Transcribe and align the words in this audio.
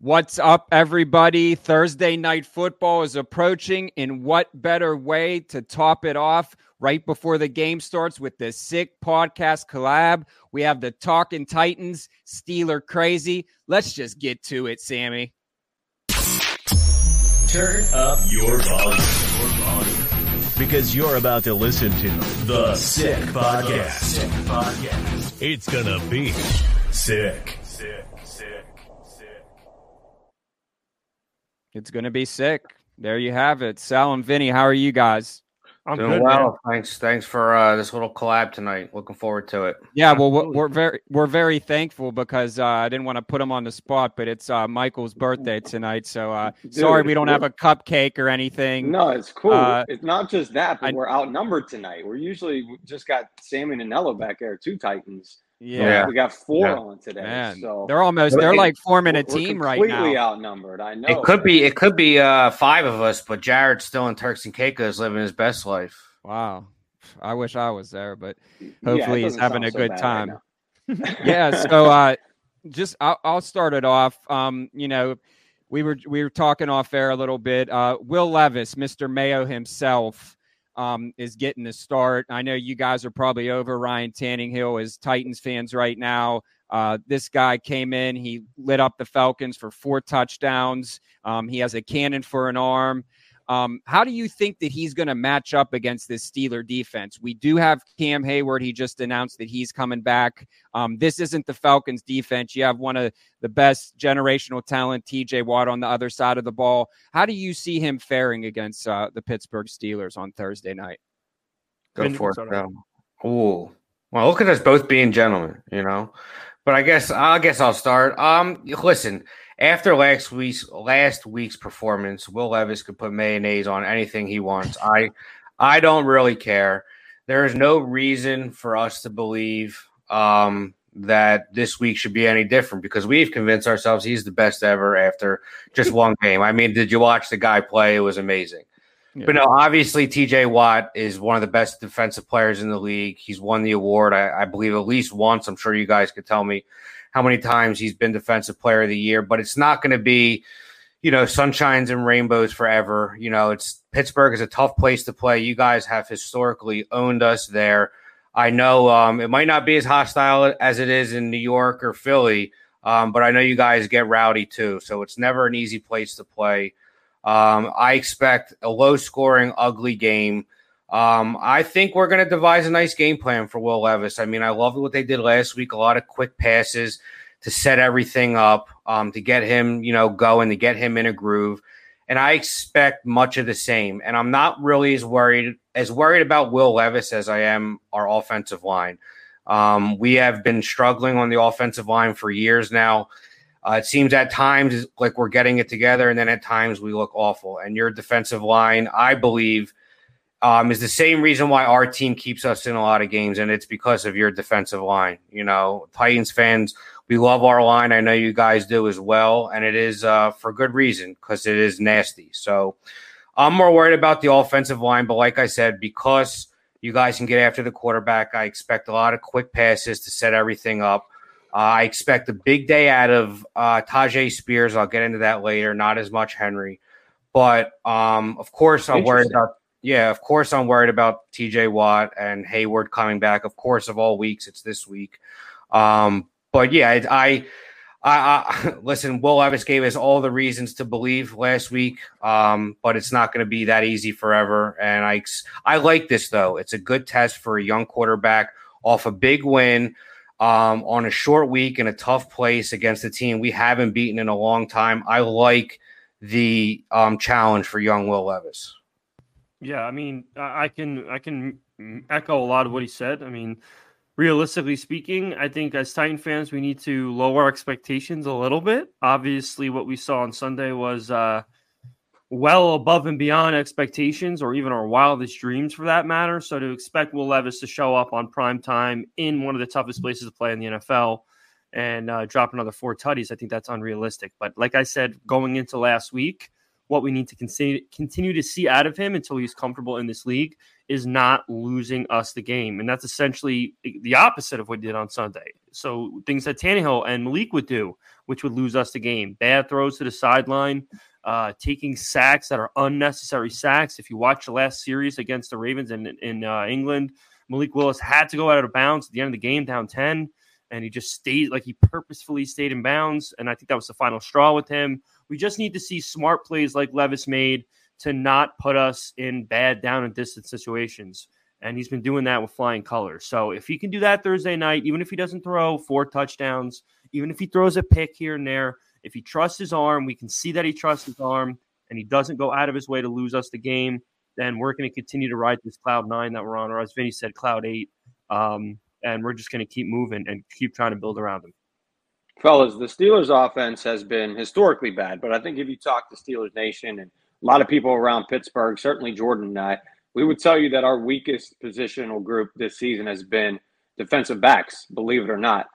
What's 0.00 0.38
up, 0.38 0.68
everybody? 0.70 1.56
Thursday 1.56 2.16
night 2.16 2.46
football 2.46 3.02
is 3.02 3.16
approaching. 3.16 3.88
In 3.96 4.22
what 4.22 4.46
better 4.54 4.96
way 4.96 5.40
to 5.48 5.60
top 5.60 6.04
it 6.04 6.14
off 6.14 6.54
right 6.78 7.04
before 7.04 7.36
the 7.36 7.48
game 7.48 7.80
starts 7.80 8.20
with 8.20 8.38
the 8.38 8.52
sick 8.52 9.00
podcast 9.04 9.66
collab? 9.68 10.22
We 10.52 10.62
have 10.62 10.80
the 10.80 10.92
Talking 10.92 11.46
Titans, 11.46 12.08
Steeler 12.24 12.80
Crazy. 12.80 13.46
Let's 13.66 13.92
just 13.92 14.20
get 14.20 14.40
to 14.44 14.68
it, 14.68 14.80
Sammy. 14.80 15.34
Turn 17.48 17.82
up 17.92 18.20
your 18.28 18.58
volume. 18.58 19.00
Because 20.56 20.94
you're 20.94 21.16
about 21.16 21.42
to 21.42 21.54
listen 21.54 21.90
to 21.90 22.08
the 22.46 22.76
Sick 22.76 23.18
Podcast. 23.30 23.98
Sick 24.00 24.30
Podcast. 24.46 25.42
It's 25.42 25.68
gonna 25.68 25.98
be 26.08 26.30
sick. 26.30 26.92
Sick. 26.92 27.58
Sick. 27.62 28.06
Sick. 28.22 28.64
It's 31.74 31.90
going 31.90 32.04
to 32.04 32.10
be 32.10 32.24
sick. 32.24 32.62
There 32.96 33.18
you 33.18 33.32
have 33.32 33.62
it. 33.62 33.78
Sal 33.78 34.12
and 34.14 34.24
Vinny, 34.24 34.48
how 34.48 34.62
are 34.62 34.74
you 34.74 34.90
guys? 34.92 35.42
I'm 35.86 35.96
Doing 35.96 36.10
good, 36.10 36.22
well. 36.22 36.58
man. 36.66 36.74
Thanks. 36.74 36.98
Thanks 36.98 37.24
for 37.24 37.56
uh, 37.56 37.74
this 37.76 37.94
little 37.94 38.12
collab 38.12 38.52
tonight. 38.52 38.94
Looking 38.94 39.16
forward 39.16 39.48
to 39.48 39.64
it. 39.64 39.76
Yeah, 39.94 40.12
well, 40.12 40.30
we're- 40.30 40.40
Absolutely. 40.48 40.56
we're 40.58 40.68
very 40.68 41.00
we're 41.08 41.26
very 41.26 41.58
thankful 41.60 42.12
because 42.12 42.58
uh, 42.58 42.66
I 42.66 42.90
didn't 42.90 43.06
want 43.06 43.16
to 43.16 43.22
put 43.22 43.40
him 43.40 43.50
on 43.50 43.64
the 43.64 43.72
spot, 43.72 44.14
but 44.14 44.28
it's 44.28 44.50
uh, 44.50 44.68
Michael's 44.68 45.14
birthday 45.14 45.60
tonight, 45.60 46.04
so 46.04 46.30
uh, 46.30 46.50
sorry 46.70 47.02
we 47.04 47.14
don't 47.14 47.28
have 47.28 47.42
a 47.42 47.48
cupcake 47.48 48.18
or 48.18 48.28
anything. 48.28 48.90
No, 48.90 49.08
it's 49.10 49.32
cool. 49.32 49.52
Uh, 49.54 49.86
it's 49.88 50.02
not 50.02 50.28
just 50.28 50.52
that, 50.52 50.78
but 50.82 50.88
I- 50.88 50.92
we're 50.92 51.08
outnumbered 51.08 51.68
tonight. 51.68 52.06
We're 52.06 52.16
usually 52.16 52.66
just 52.84 53.06
got 53.06 53.24
Sam 53.40 53.70
and 53.72 53.88
Nello 53.88 54.12
back 54.12 54.40
there, 54.40 54.58
two 54.58 54.76
Titans. 54.76 55.38
Yeah, 55.60 56.06
we 56.06 56.14
got 56.14 56.32
four 56.32 56.68
Yeah. 56.68 56.76
on 56.76 56.98
today. 56.98 57.22
man, 57.22 57.60
so 57.60 57.84
they're 57.88 58.02
almost 58.02 58.36
they're 58.38 58.52
it- 58.52 58.56
like 58.56 58.76
forming 58.76 59.16
a 59.16 59.18
we're- 59.18 59.26
we're 59.28 59.38
team 59.38 59.58
right 59.60 59.78
completely 59.80 60.16
outnumbered. 60.16 60.80
I 60.80 60.94
know. 60.94 61.08
It 61.08 61.22
could 61.24 61.42
be. 61.42 61.64
It 61.64 61.74
could 61.74 61.96
be 61.96 62.20
uh, 62.20 62.50
five 62.52 62.84
of 62.86 63.00
us, 63.00 63.22
but 63.22 63.40
Jared's 63.40 63.84
still 63.84 64.06
in 64.08 64.14
Turks 64.14 64.44
and 64.44 64.54
Caicos, 64.54 65.00
living 65.00 65.20
his 65.20 65.32
best 65.32 65.66
life. 65.66 65.96
Wow, 66.22 66.68
I 67.20 67.34
wish 67.34 67.56
I 67.56 67.70
was 67.70 67.90
there, 67.90 68.14
but 68.14 68.36
Yeah, 68.60 68.68
hopefully 68.84 69.22
he's 69.24 69.36
having 69.36 69.64
a 69.64 69.70
so 69.72 69.78
good 69.78 69.90
bad 69.90 69.94
right 69.94 70.00
time. 70.00 70.28
now. 70.28 70.42
yeah 71.24 71.50
so 71.68 71.84
uh 71.86 72.14
just 72.70 72.96
I'll, 72.98 73.18
I'll 73.22 73.40
start 73.42 73.74
it 73.74 73.84
off 73.84 74.18
um 74.30 74.70
you 74.72 74.88
know 74.88 75.16
we 75.68 75.82
were 75.82 75.98
we 76.06 76.22
were 76.22 76.30
talking 76.30 76.70
off 76.70 76.94
air 76.94 77.10
a 77.10 77.14
little 77.16 77.36
bit 77.36 77.68
uh 77.68 77.98
will 78.00 78.30
levis 78.30 78.74
mr 78.74 79.10
mayo 79.10 79.44
himself 79.44 80.37
um 80.78 81.12
is 81.18 81.36
getting 81.36 81.64
the 81.64 81.72
start. 81.72 82.24
I 82.30 82.40
know 82.40 82.54
you 82.54 82.74
guys 82.74 83.04
are 83.04 83.10
probably 83.10 83.50
over. 83.50 83.78
Ryan 83.78 84.12
Tannehill 84.12 84.80
as 84.82 84.96
titans 84.96 85.40
fans 85.40 85.74
right 85.74 85.98
now. 85.98 86.42
Uh, 86.70 86.98
this 87.06 87.28
guy 87.28 87.58
came 87.58 87.92
in. 87.92 88.14
He 88.14 88.42
lit 88.56 88.80
up 88.80 88.96
the 88.98 89.04
falcons 89.04 89.56
for 89.56 89.70
four 89.70 90.00
touchdowns. 90.00 91.00
Um, 91.24 91.48
he 91.48 91.58
has 91.58 91.74
a 91.74 91.82
cannon 91.82 92.22
for 92.22 92.48
an 92.48 92.56
arm 92.56 93.04
um, 93.48 93.80
how 93.84 94.04
do 94.04 94.10
you 94.10 94.28
think 94.28 94.58
that 94.58 94.70
he's 94.70 94.92
going 94.92 95.06
to 95.06 95.14
match 95.14 95.54
up 95.54 95.72
against 95.72 96.06
this 96.06 96.28
Steeler 96.30 96.66
defense? 96.66 97.18
We 97.20 97.32
do 97.32 97.56
have 97.56 97.80
Cam 97.98 98.22
Hayward. 98.22 98.62
He 98.62 98.72
just 98.72 99.00
announced 99.00 99.38
that 99.38 99.48
he's 99.48 99.72
coming 99.72 100.02
back. 100.02 100.46
Um, 100.74 100.98
this 100.98 101.18
isn't 101.18 101.46
the 101.46 101.54
Falcons 101.54 102.02
defense. 102.02 102.54
You 102.54 102.64
have 102.64 102.78
one 102.78 102.96
of 102.96 103.12
the 103.40 103.48
best 103.48 103.96
generational 103.96 104.64
talent, 104.64 105.06
TJ 105.06 105.46
Watt, 105.46 105.66
on 105.66 105.80
the 105.80 105.86
other 105.86 106.10
side 106.10 106.36
of 106.36 106.44
the 106.44 106.52
ball. 106.52 106.90
How 107.12 107.24
do 107.24 107.32
you 107.32 107.54
see 107.54 107.80
him 107.80 107.98
faring 107.98 108.44
against 108.44 108.86
uh, 108.86 109.08
the 109.14 109.22
Pittsburgh 109.22 109.66
Steelers 109.66 110.18
on 110.18 110.32
Thursday 110.32 110.74
night? 110.74 111.00
Go 111.96 112.10
for 112.10 112.30
it. 112.30 112.34
sorry. 112.34 112.50
Phil. 112.50 113.30
Ooh. 113.30 113.70
Well, 114.10 114.28
look 114.28 114.40
at 114.40 114.48
us 114.48 114.60
both 114.60 114.88
being 114.88 115.10
gentlemen, 115.10 115.62
you 115.72 115.82
know. 115.82 116.12
But 116.64 116.74
I 116.74 116.82
guess 116.82 117.10
I 117.10 117.38
guess 117.38 117.60
I'll 117.60 117.72
start. 117.72 118.18
Um, 118.18 118.62
listen. 118.64 119.24
After 119.58 119.96
last 119.96 120.30
week's 120.30 120.68
last 120.70 121.26
week's 121.26 121.56
performance, 121.56 122.28
Will 122.28 122.50
Levis 122.50 122.82
could 122.82 122.98
put 122.98 123.12
mayonnaise 123.12 123.66
on 123.66 123.84
anything 123.84 124.26
he 124.26 124.40
wants. 124.40 124.78
I 124.80 125.10
I 125.58 125.80
don't 125.80 126.04
really 126.04 126.36
care. 126.36 126.84
There 127.26 127.44
is 127.44 127.54
no 127.54 127.78
reason 127.78 128.50
for 128.52 128.76
us 128.76 129.02
to 129.02 129.10
believe 129.10 129.82
um, 130.08 130.74
that 130.94 131.52
this 131.52 131.78
week 131.80 131.96
should 131.96 132.12
be 132.12 132.26
any 132.26 132.44
different 132.44 132.82
because 132.82 133.06
we've 133.06 133.32
convinced 133.32 133.66
ourselves 133.66 134.04
he's 134.04 134.24
the 134.24 134.30
best 134.30 134.62
ever 134.62 134.96
after 134.96 135.42
just 135.74 135.92
one 135.92 136.14
game. 136.22 136.40
I 136.40 136.52
mean, 136.52 136.72
did 136.72 136.90
you 136.90 137.00
watch 137.00 137.28
the 137.28 137.36
guy 137.36 137.60
play? 137.60 137.96
It 137.96 138.00
was 138.00 138.16
amazing. 138.16 138.62
But 139.26 139.34
no, 139.34 139.46
obviously 139.46 140.06
TJ 140.06 140.48
Watt 140.48 140.90
is 140.94 141.18
one 141.18 141.34
of 141.34 141.40
the 141.40 141.48
best 141.48 141.80
defensive 141.80 142.28
players 142.28 142.62
in 142.62 142.70
the 142.70 142.78
league. 142.78 143.18
He's 143.18 143.40
won 143.40 143.62
the 143.62 143.72
award, 143.72 144.12
I, 144.12 144.42
I 144.42 144.44
believe, 144.44 144.74
at 144.74 144.86
least 144.86 145.12
once. 145.12 145.48
I'm 145.48 145.56
sure 145.56 145.74
you 145.74 145.86
guys 145.86 146.12
could 146.12 146.26
tell 146.26 146.44
me 146.44 146.64
how 147.12 147.22
many 147.22 147.38
times 147.38 147.78
he's 147.78 147.94
been 147.94 148.12
defensive 148.12 148.60
player 148.60 148.82
of 148.82 148.88
the 148.88 148.98
year, 148.98 149.22
but 149.22 149.40
it's 149.40 149.56
not 149.56 149.82
going 149.82 149.90
to 149.90 149.98
be, 149.98 150.44
you 151.02 151.10
know, 151.10 151.24
sunshines 151.24 151.90
and 151.90 152.04
rainbows 152.04 152.52
forever. 152.52 153.16
You 153.18 153.30
know, 153.30 153.50
it's 153.50 153.82
Pittsburgh 153.92 154.34
is 154.34 154.40
a 154.40 154.46
tough 154.46 154.76
place 154.76 155.04
to 155.04 155.12
play. 155.12 155.38
You 155.38 155.54
guys 155.54 155.86
have 155.86 156.08
historically 156.08 156.86
owned 156.90 157.22
us 157.22 157.46
there. 157.46 157.92
I 158.34 158.50
know 158.50 158.88
um, 158.88 159.20
it 159.20 159.28
might 159.28 159.48
not 159.48 159.66
be 159.66 159.76
as 159.76 159.84
hostile 159.84 160.54
as 160.60 160.78
it 160.78 160.88
is 160.88 161.12
in 161.12 161.30
New 161.30 161.38
York 161.38 161.82
or 161.82 161.92
Philly, 161.92 162.52
um, 162.84 163.10
but 163.10 163.22
I 163.22 163.30
know 163.30 163.40
you 163.40 163.56
guys 163.56 163.88
get 163.88 164.06
rowdy 164.06 164.46
too. 164.46 164.80
So 164.80 165.02
it's 165.02 165.18
never 165.18 165.46
an 165.46 165.54
easy 165.54 165.78
place 165.78 166.14
to 166.16 166.24
play. 166.24 166.74
Um, 167.24 167.72
I 167.76 167.94
expect 167.94 168.54
a 168.62 168.70
low 168.70 168.96
scoring, 168.96 169.52
ugly 169.58 169.96
game. 169.96 170.46
Um, 170.90 171.36
I 171.40 171.62
think 171.62 171.94
we're 171.94 172.08
going 172.08 172.24
to 172.24 172.30
devise 172.30 172.66
a 172.66 172.70
nice 172.70 172.94
game 172.94 173.18
plan 173.18 173.46
for 173.46 173.58
Will 173.58 173.82
Levis. 173.82 174.18
I 174.18 174.24
mean, 174.24 174.42
I 174.42 174.50
love 174.50 174.74
what 174.74 174.92
they 174.92 175.02
did 175.02 175.20
last 175.20 175.54
week. 175.54 175.72
A 175.72 175.76
lot 175.76 175.96
of 175.96 176.06
quick 176.06 176.38
passes 176.38 176.98
to 177.42 177.50
set 177.50 177.78
everything 177.78 178.36
up, 178.36 178.68
um, 178.86 179.12
to 179.12 179.20
get 179.20 179.42
him, 179.42 179.84
you 179.84 179.92
know, 179.92 180.08
going, 180.08 180.48
to 180.48 180.56
get 180.56 180.76
him 180.76 180.96
in 180.96 181.06
a 181.06 181.12
groove. 181.12 181.60
And 182.08 182.18
I 182.18 182.32
expect 182.32 183.04
much 183.04 183.36
of 183.36 183.44
the 183.44 183.54
same. 183.54 184.00
And 184.02 184.16
I'm 184.16 184.30
not 184.30 184.62
really 184.62 184.94
as 184.94 185.04
worried 185.04 185.56
as 185.74 185.92
worried 185.92 186.22
about 186.22 186.52
Will 186.52 186.74
Levis 186.74 187.12
as 187.12 187.28
I 187.28 187.40
am 187.40 187.80
our 187.92 188.08
offensive 188.08 188.64
line. 188.64 188.98
Um, 189.46 189.98
we 189.98 190.14
have 190.14 190.42
been 190.42 190.62
struggling 190.62 191.16
on 191.16 191.28
the 191.28 191.40
offensive 191.40 191.86
line 191.86 192.14
for 192.14 192.30
years 192.30 192.72
now. 192.72 193.08
Uh, 193.62 193.72
it 193.72 193.86
seems 193.86 194.14
at 194.14 194.30
times 194.30 194.86
like 194.98 195.18
we're 195.18 195.28
getting 195.28 195.58
it 195.58 195.68
together, 195.68 196.08
and 196.08 196.18
then 196.18 196.28
at 196.28 196.42
times 196.42 196.80
we 196.80 196.94
look 196.94 197.10
awful. 197.14 197.58
And 197.58 197.76
your 197.76 197.90
defensive 197.90 198.42
line, 198.42 198.88
I 198.94 199.14
believe, 199.14 199.74
um, 200.40 200.70
is 200.70 200.80
the 200.80 200.88
same 200.88 201.20
reason 201.20 201.48
why 201.48 201.64
our 201.64 201.86
team 201.86 202.14
keeps 202.14 202.44
us 202.44 202.66
in 202.66 202.76
a 202.76 202.82
lot 202.82 203.02
of 203.02 203.10
games, 203.10 203.38
and 203.38 203.50
it's 203.50 203.66
because 203.66 204.04
of 204.04 204.16
your 204.16 204.30
defensive 204.30 204.80
line. 204.80 205.18
You 205.30 205.44
know, 205.44 205.88
Titans 205.92 206.30
fans, 206.30 206.74
we 207.08 207.18
love 207.18 207.42
our 207.42 207.62
line. 207.62 207.90
I 207.92 208.00
know 208.00 208.12
you 208.12 208.32
guys 208.32 208.66
do 208.66 208.86
as 208.88 209.00
well, 209.00 209.48
and 209.48 209.64
it 209.64 209.74
is 209.74 210.04
uh, 210.04 210.30
for 210.32 210.52
good 210.52 210.74
reason 210.74 211.14
because 211.14 211.46
it 211.46 211.56
is 211.56 211.80
nasty. 211.80 212.30
So 212.32 212.76
I'm 213.36 213.54
more 213.54 213.72
worried 213.72 213.98
about 213.98 214.20
the 214.20 214.32
offensive 214.32 214.80
line, 214.80 215.06
but 215.06 215.14
like 215.14 215.38
I 215.38 215.46
said, 215.46 215.80
because 215.80 216.48
you 216.80 216.92
guys 216.92 217.16
can 217.16 217.26
get 217.26 217.40
after 217.40 217.62
the 217.62 217.72
quarterback, 217.72 218.34
I 218.34 218.44
expect 218.44 218.88
a 218.88 218.92
lot 218.92 219.14
of 219.14 219.20
quick 219.20 219.52
passes 219.52 220.00
to 220.00 220.10
set 220.10 220.34
everything 220.34 220.82
up. 220.82 221.08
Uh, 221.52 221.56
I 221.56 221.82
expect 221.82 222.28
a 222.28 222.32
big 222.32 222.68
day 222.68 222.88
out 222.88 223.10
of 223.10 223.44
uh, 223.56 223.82
Tyjae 223.82 224.30
Spears. 224.30 224.76
I'll 224.76 224.86
get 224.86 225.02
into 225.02 225.18
that 225.18 225.42
later. 225.42 225.74
Not 225.74 225.98
as 225.98 226.12
much 226.12 226.34
Henry, 226.34 226.78
but 227.32 227.72
um, 227.84 228.36
of 228.38 228.52
course 228.52 228.88
I'm 228.88 229.02
worried 229.02 229.30
about. 229.30 229.54
Yeah, 229.82 230.10
of 230.10 230.20
course 230.20 230.52
I'm 230.52 230.66
worried 230.66 230.90
about 230.90 231.30
T.J. 231.32 231.68
Watt 231.68 232.12
and 232.18 232.44
Hayward 232.46 232.90
coming 232.90 233.20
back. 233.20 233.44
Of 233.44 233.56
course, 233.56 233.88
of 233.88 233.98
all 233.98 234.18
weeks, 234.18 234.48
it's 234.48 234.62
this 234.62 234.86
week. 234.86 235.20
Um, 235.70 236.28
but 236.52 236.72
yeah, 236.72 236.90
I, 237.10 237.46
I, 238.02 238.02
I 238.02 238.74
listen. 238.82 239.20
Will 239.20 239.36
Levis 239.36 239.64
gave 239.64 239.84
us 239.84 239.96
all 239.96 240.20
the 240.20 240.30
reasons 240.30 240.74
to 240.74 240.84
believe 240.84 241.34
last 241.34 241.70
week, 241.70 241.98
um, 242.22 242.76
but 242.82 242.96
it's 242.96 243.12
not 243.12 243.32
going 243.32 243.44
to 243.44 243.48
be 243.48 243.66
that 243.66 243.84
easy 243.84 244.12
forever. 244.12 244.76
And 244.80 245.04
I, 245.04 245.22
I 245.64 245.76
like 245.76 246.08
this 246.08 246.28
though. 246.28 246.56
It's 246.56 246.72
a 246.72 246.78
good 246.78 247.06
test 247.06 247.38
for 247.38 247.58
a 247.58 247.62
young 247.62 247.86
quarterback 247.86 248.54
off 248.82 249.06
a 249.06 249.12
big 249.12 249.44
win 249.44 249.94
um, 250.40 250.84
on 250.84 251.04
a 251.04 251.10
short 251.10 251.48
week 251.48 251.78
in 251.78 251.86
a 251.86 251.92
tough 251.92 252.30
place 252.30 252.72
against 252.72 253.04
a 253.04 253.10
team 253.10 253.40
we 253.40 253.50
haven't 253.50 253.92
beaten 253.92 254.18
in 254.18 254.28
a 254.28 254.36
long 254.36 254.68
time. 254.68 255.04
I 255.06 255.20
like 255.20 255.80
the 256.20 256.82
um, 256.90 257.18
challenge 257.18 257.66
for 257.66 257.78
young 257.78 258.08
Will 258.08 258.24
Levis. 258.24 258.74
Yeah, 259.60 259.82
I 259.82 259.90
mean, 259.90 260.24
I 260.36 260.68
can 260.68 261.08
I 261.08 261.18
can 261.18 261.58
echo 262.10 262.42
a 262.42 262.46
lot 262.46 262.66
of 262.66 262.72
what 262.72 262.82
he 262.82 262.88
said. 262.88 263.22
I 263.22 263.28
mean, 263.28 263.56
realistically 264.16 264.76
speaking, 264.76 265.34
I 265.34 265.48
think 265.48 265.74
as 265.74 265.92
Titan 265.92 266.18
fans, 266.18 266.52
we 266.52 266.60
need 266.60 266.78
to 266.80 267.12
lower 267.12 267.48
expectations 267.48 268.26
a 268.26 268.32
little 268.32 268.60
bit. 268.60 268.88
Obviously, 269.02 269.70
what 269.70 269.86
we 269.86 269.96
saw 269.96 270.20
on 270.20 270.32
Sunday 270.32 270.70
was 270.72 271.10
uh, 271.10 271.42
well 272.30 272.74
above 272.74 273.06
and 273.06 273.18
beyond 273.18 273.56
expectations 273.56 274.42
or 274.42 274.54
even 274.54 274.72
our 274.72 274.86
wildest 274.86 275.40
dreams 275.40 275.74
for 275.74 275.86
that 275.86 276.06
matter. 276.06 276.40
So 276.40 276.58
to 276.58 276.70
expect 276.70 277.14
Will 277.14 277.26
Levis 277.26 277.60
to 277.60 277.66
show 277.66 277.96
up 277.96 278.12
on 278.12 278.28
prime 278.28 278.60
time 278.60 279.06
in 279.16 279.42
one 279.42 279.54
of 279.56 279.60
the 279.60 279.66
toughest 279.66 280.02
places 280.02 280.26
to 280.28 280.32
play 280.32 280.52
in 280.52 280.60
the 280.60 280.66
NFL 280.66 281.20
and 281.72 282.10
uh, 282.10 282.26
drop 282.26 282.52
another 282.52 282.72
four 282.72 282.94
tutties, 282.94 283.30
I 283.32 283.34
think 283.34 283.50
that's 283.50 283.68
unrealistic. 283.68 284.32
But 284.38 284.52
like 284.56 284.74
I 284.74 284.84
said, 284.84 285.18
going 285.26 285.56
into 285.56 285.78
last 285.78 286.12
week, 286.12 286.50
what 286.88 287.02
we 287.02 287.10
need 287.10 287.28
to 287.28 287.36
continue 287.36 288.32
to 288.32 288.42
see 288.42 288.68
out 288.68 288.86
of 288.86 288.96
him 288.96 289.14
until 289.14 289.36
he's 289.36 289.54
comfortable 289.54 289.98
in 289.98 290.06
this 290.06 290.26
league 290.26 290.56
is 290.88 291.06
not 291.06 291.44
losing 291.48 292.06
us 292.08 292.32
the 292.32 292.42
game, 292.42 292.80
and 292.80 292.88
that's 292.88 293.04
essentially 293.04 293.74
the 294.02 294.14
opposite 294.14 294.58
of 294.58 294.68
what 294.68 294.80
he 294.80 294.86
did 294.86 294.94
on 294.94 295.08
Sunday. 295.08 295.52
So 295.70 296.22
things 296.26 296.44
that 296.44 296.58
Tannehill 296.58 297.04
and 297.06 297.24
Malik 297.24 297.52
would 297.52 297.66
do, 297.66 297.96
which 298.24 298.42
would 298.42 298.52
lose 298.52 298.74
us 298.74 298.90
the 298.90 298.98
game, 298.98 299.36
bad 299.38 299.68
throws 299.68 299.98
to 299.98 300.04
the 300.04 300.10
sideline, 300.10 300.86
uh, 301.24 301.52
taking 301.60 301.94
sacks 301.94 302.48
that 302.48 302.58
are 302.58 302.70
unnecessary 302.76 303.50
sacks. 303.50 303.98
If 303.98 304.08
you 304.08 304.16
watch 304.16 304.46
the 304.46 304.52
last 304.52 304.82
series 304.82 305.18
against 305.18 305.50
the 305.50 305.58
Ravens 305.58 305.90
in 305.90 306.06
in 306.22 306.42
uh, 306.42 306.64
England, 306.66 307.12
Malik 307.50 307.74
Willis 307.74 308.00
had 308.00 308.30
to 308.30 308.36
go 308.38 308.50
out 308.50 308.64
of 308.64 308.72
bounds 308.72 309.06
at 309.06 309.12
the 309.12 309.20
end 309.20 309.28
of 309.28 309.32
the 309.32 309.46
game, 309.46 309.66
down 309.66 309.86
ten, 309.86 310.30
and 310.70 310.82
he 310.82 310.88
just 310.88 311.12
stayed 311.12 311.50
like 311.50 311.64
he 311.64 311.74
purposefully 311.74 312.46
stayed 312.46 312.72
in 312.72 312.82
bounds, 312.82 313.34
and 313.38 313.50
I 313.50 313.54
think 313.54 313.68
that 313.68 313.74
was 313.74 313.88
the 313.88 313.94
final 313.94 314.20
straw 314.20 314.54
with 314.54 314.68
him. 314.68 315.02
We 315.28 315.36
just 315.36 315.58
need 315.58 315.74
to 315.74 315.80
see 315.80 316.00
smart 316.00 316.44
plays 316.44 316.74
like 316.74 316.90
Levis 316.92 317.28
made 317.28 317.64
to 318.00 318.12
not 318.12 318.56
put 318.58 318.76
us 318.76 319.12
in 319.16 319.44
bad 319.44 319.82
down 319.82 320.04
and 320.04 320.14
distance 320.14 320.50
situations. 320.50 321.28
And 321.60 321.76
he's 321.76 321.88
been 321.88 322.02
doing 322.02 322.24
that 322.24 322.40
with 322.40 322.52
flying 322.52 322.82
colors. 322.82 323.24
So 323.26 323.50
if 323.50 323.66
he 323.66 323.78
can 323.78 323.90
do 323.90 324.00
that 324.00 324.22
Thursday 324.22 324.54
night, 324.54 324.84
even 324.84 325.02
if 325.02 325.10
he 325.10 325.16
doesn't 325.16 325.42
throw 325.42 325.78
four 325.78 326.06
touchdowns, 326.06 326.82
even 327.12 327.30
if 327.30 327.38
he 327.38 327.46
throws 327.46 327.76
a 327.76 327.82
pick 327.82 328.10
here 328.14 328.36
and 328.36 328.46
there, 328.46 328.76
if 329.02 329.12
he 329.12 329.22
trusts 329.22 329.58
his 329.58 329.72
arm, 329.72 330.04
we 330.04 330.14
can 330.14 330.28
see 330.28 330.52
that 330.52 330.64
he 330.64 330.72
trusts 330.72 331.06
his 331.06 331.18
arm 331.18 331.58
and 331.90 331.98
he 331.98 332.04
doesn't 332.04 332.36
go 332.36 332.52
out 332.52 332.68
of 332.68 332.74
his 332.74 332.88
way 332.88 333.00
to 333.00 333.08
lose 333.08 333.34
us 333.34 333.50
the 333.50 333.58
game, 333.58 334.00
then 334.36 334.58
we're 334.58 334.74
going 334.74 334.88
to 334.88 334.94
continue 334.94 335.28
to 335.28 335.36
ride 335.36 335.58
this 335.64 335.76
cloud 335.76 336.08
nine 336.08 336.32
that 336.34 336.44
we're 336.44 336.56
on, 336.56 336.70
or 336.70 336.80
as 336.80 336.92
Vinny 336.94 337.10
said, 337.10 337.34
cloud 337.34 337.66
eight. 337.66 337.90
Um, 338.30 338.78
and 339.02 339.24
we're 339.24 339.32
just 339.32 339.50
going 339.50 339.60
to 339.60 339.66
keep 339.66 339.86
moving 339.86 340.24
and 340.28 340.44
keep 340.56 340.74
trying 340.74 340.92
to 340.92 340.96
build 340.96 341.18
around 341.18 341.44
him. 341.44 341.52
Fellas, 342.40 342.74
the 342.74 342.84
Steelers 342.84 343.30
offense 343.30 343.82
has 343.82 344.04
been 344.04 344.36
historically 344.36 344.90
bad, 344.90 345.20
but 345.20 345.32
I 345.32 345.40
think 345.40 345.58
if 345.58 345.68
you 345.68 345.76
talk 345.76 346.08
to 346.10 346.16
Steelers 346.16 346.54
Nation 346.54 347.00
and 347.00 347.10
a 347.42 347.46
lot 347.46 347.60
of 347.60 347.68
people 347.68 347.92
around 347.92 348.26
Pittsburgh, 348.28 348.78
certainly 348.78 349.12
Jordan 349.12 349.48
and 349.48 349.58
I, 349.58 349.78
we 350.14 350.24
would 350.24 350.38
tell 350.38 350.56
you 350.56 350.68
that 350.70 350.84
our 350.84 350.98
weakest 350.98 351.56
positional 351.62 352.22
group 352.22 352.50
this 352.56 352.78
season 352.78 353.06
has 353.06 353.24
been 353.24 353.58
defensive 353.96 354.40
backs, 354.40 354.86
believe 354.94 355.22
it 355.22 355.30
or 355.30 355.38
not. 355.38 355.66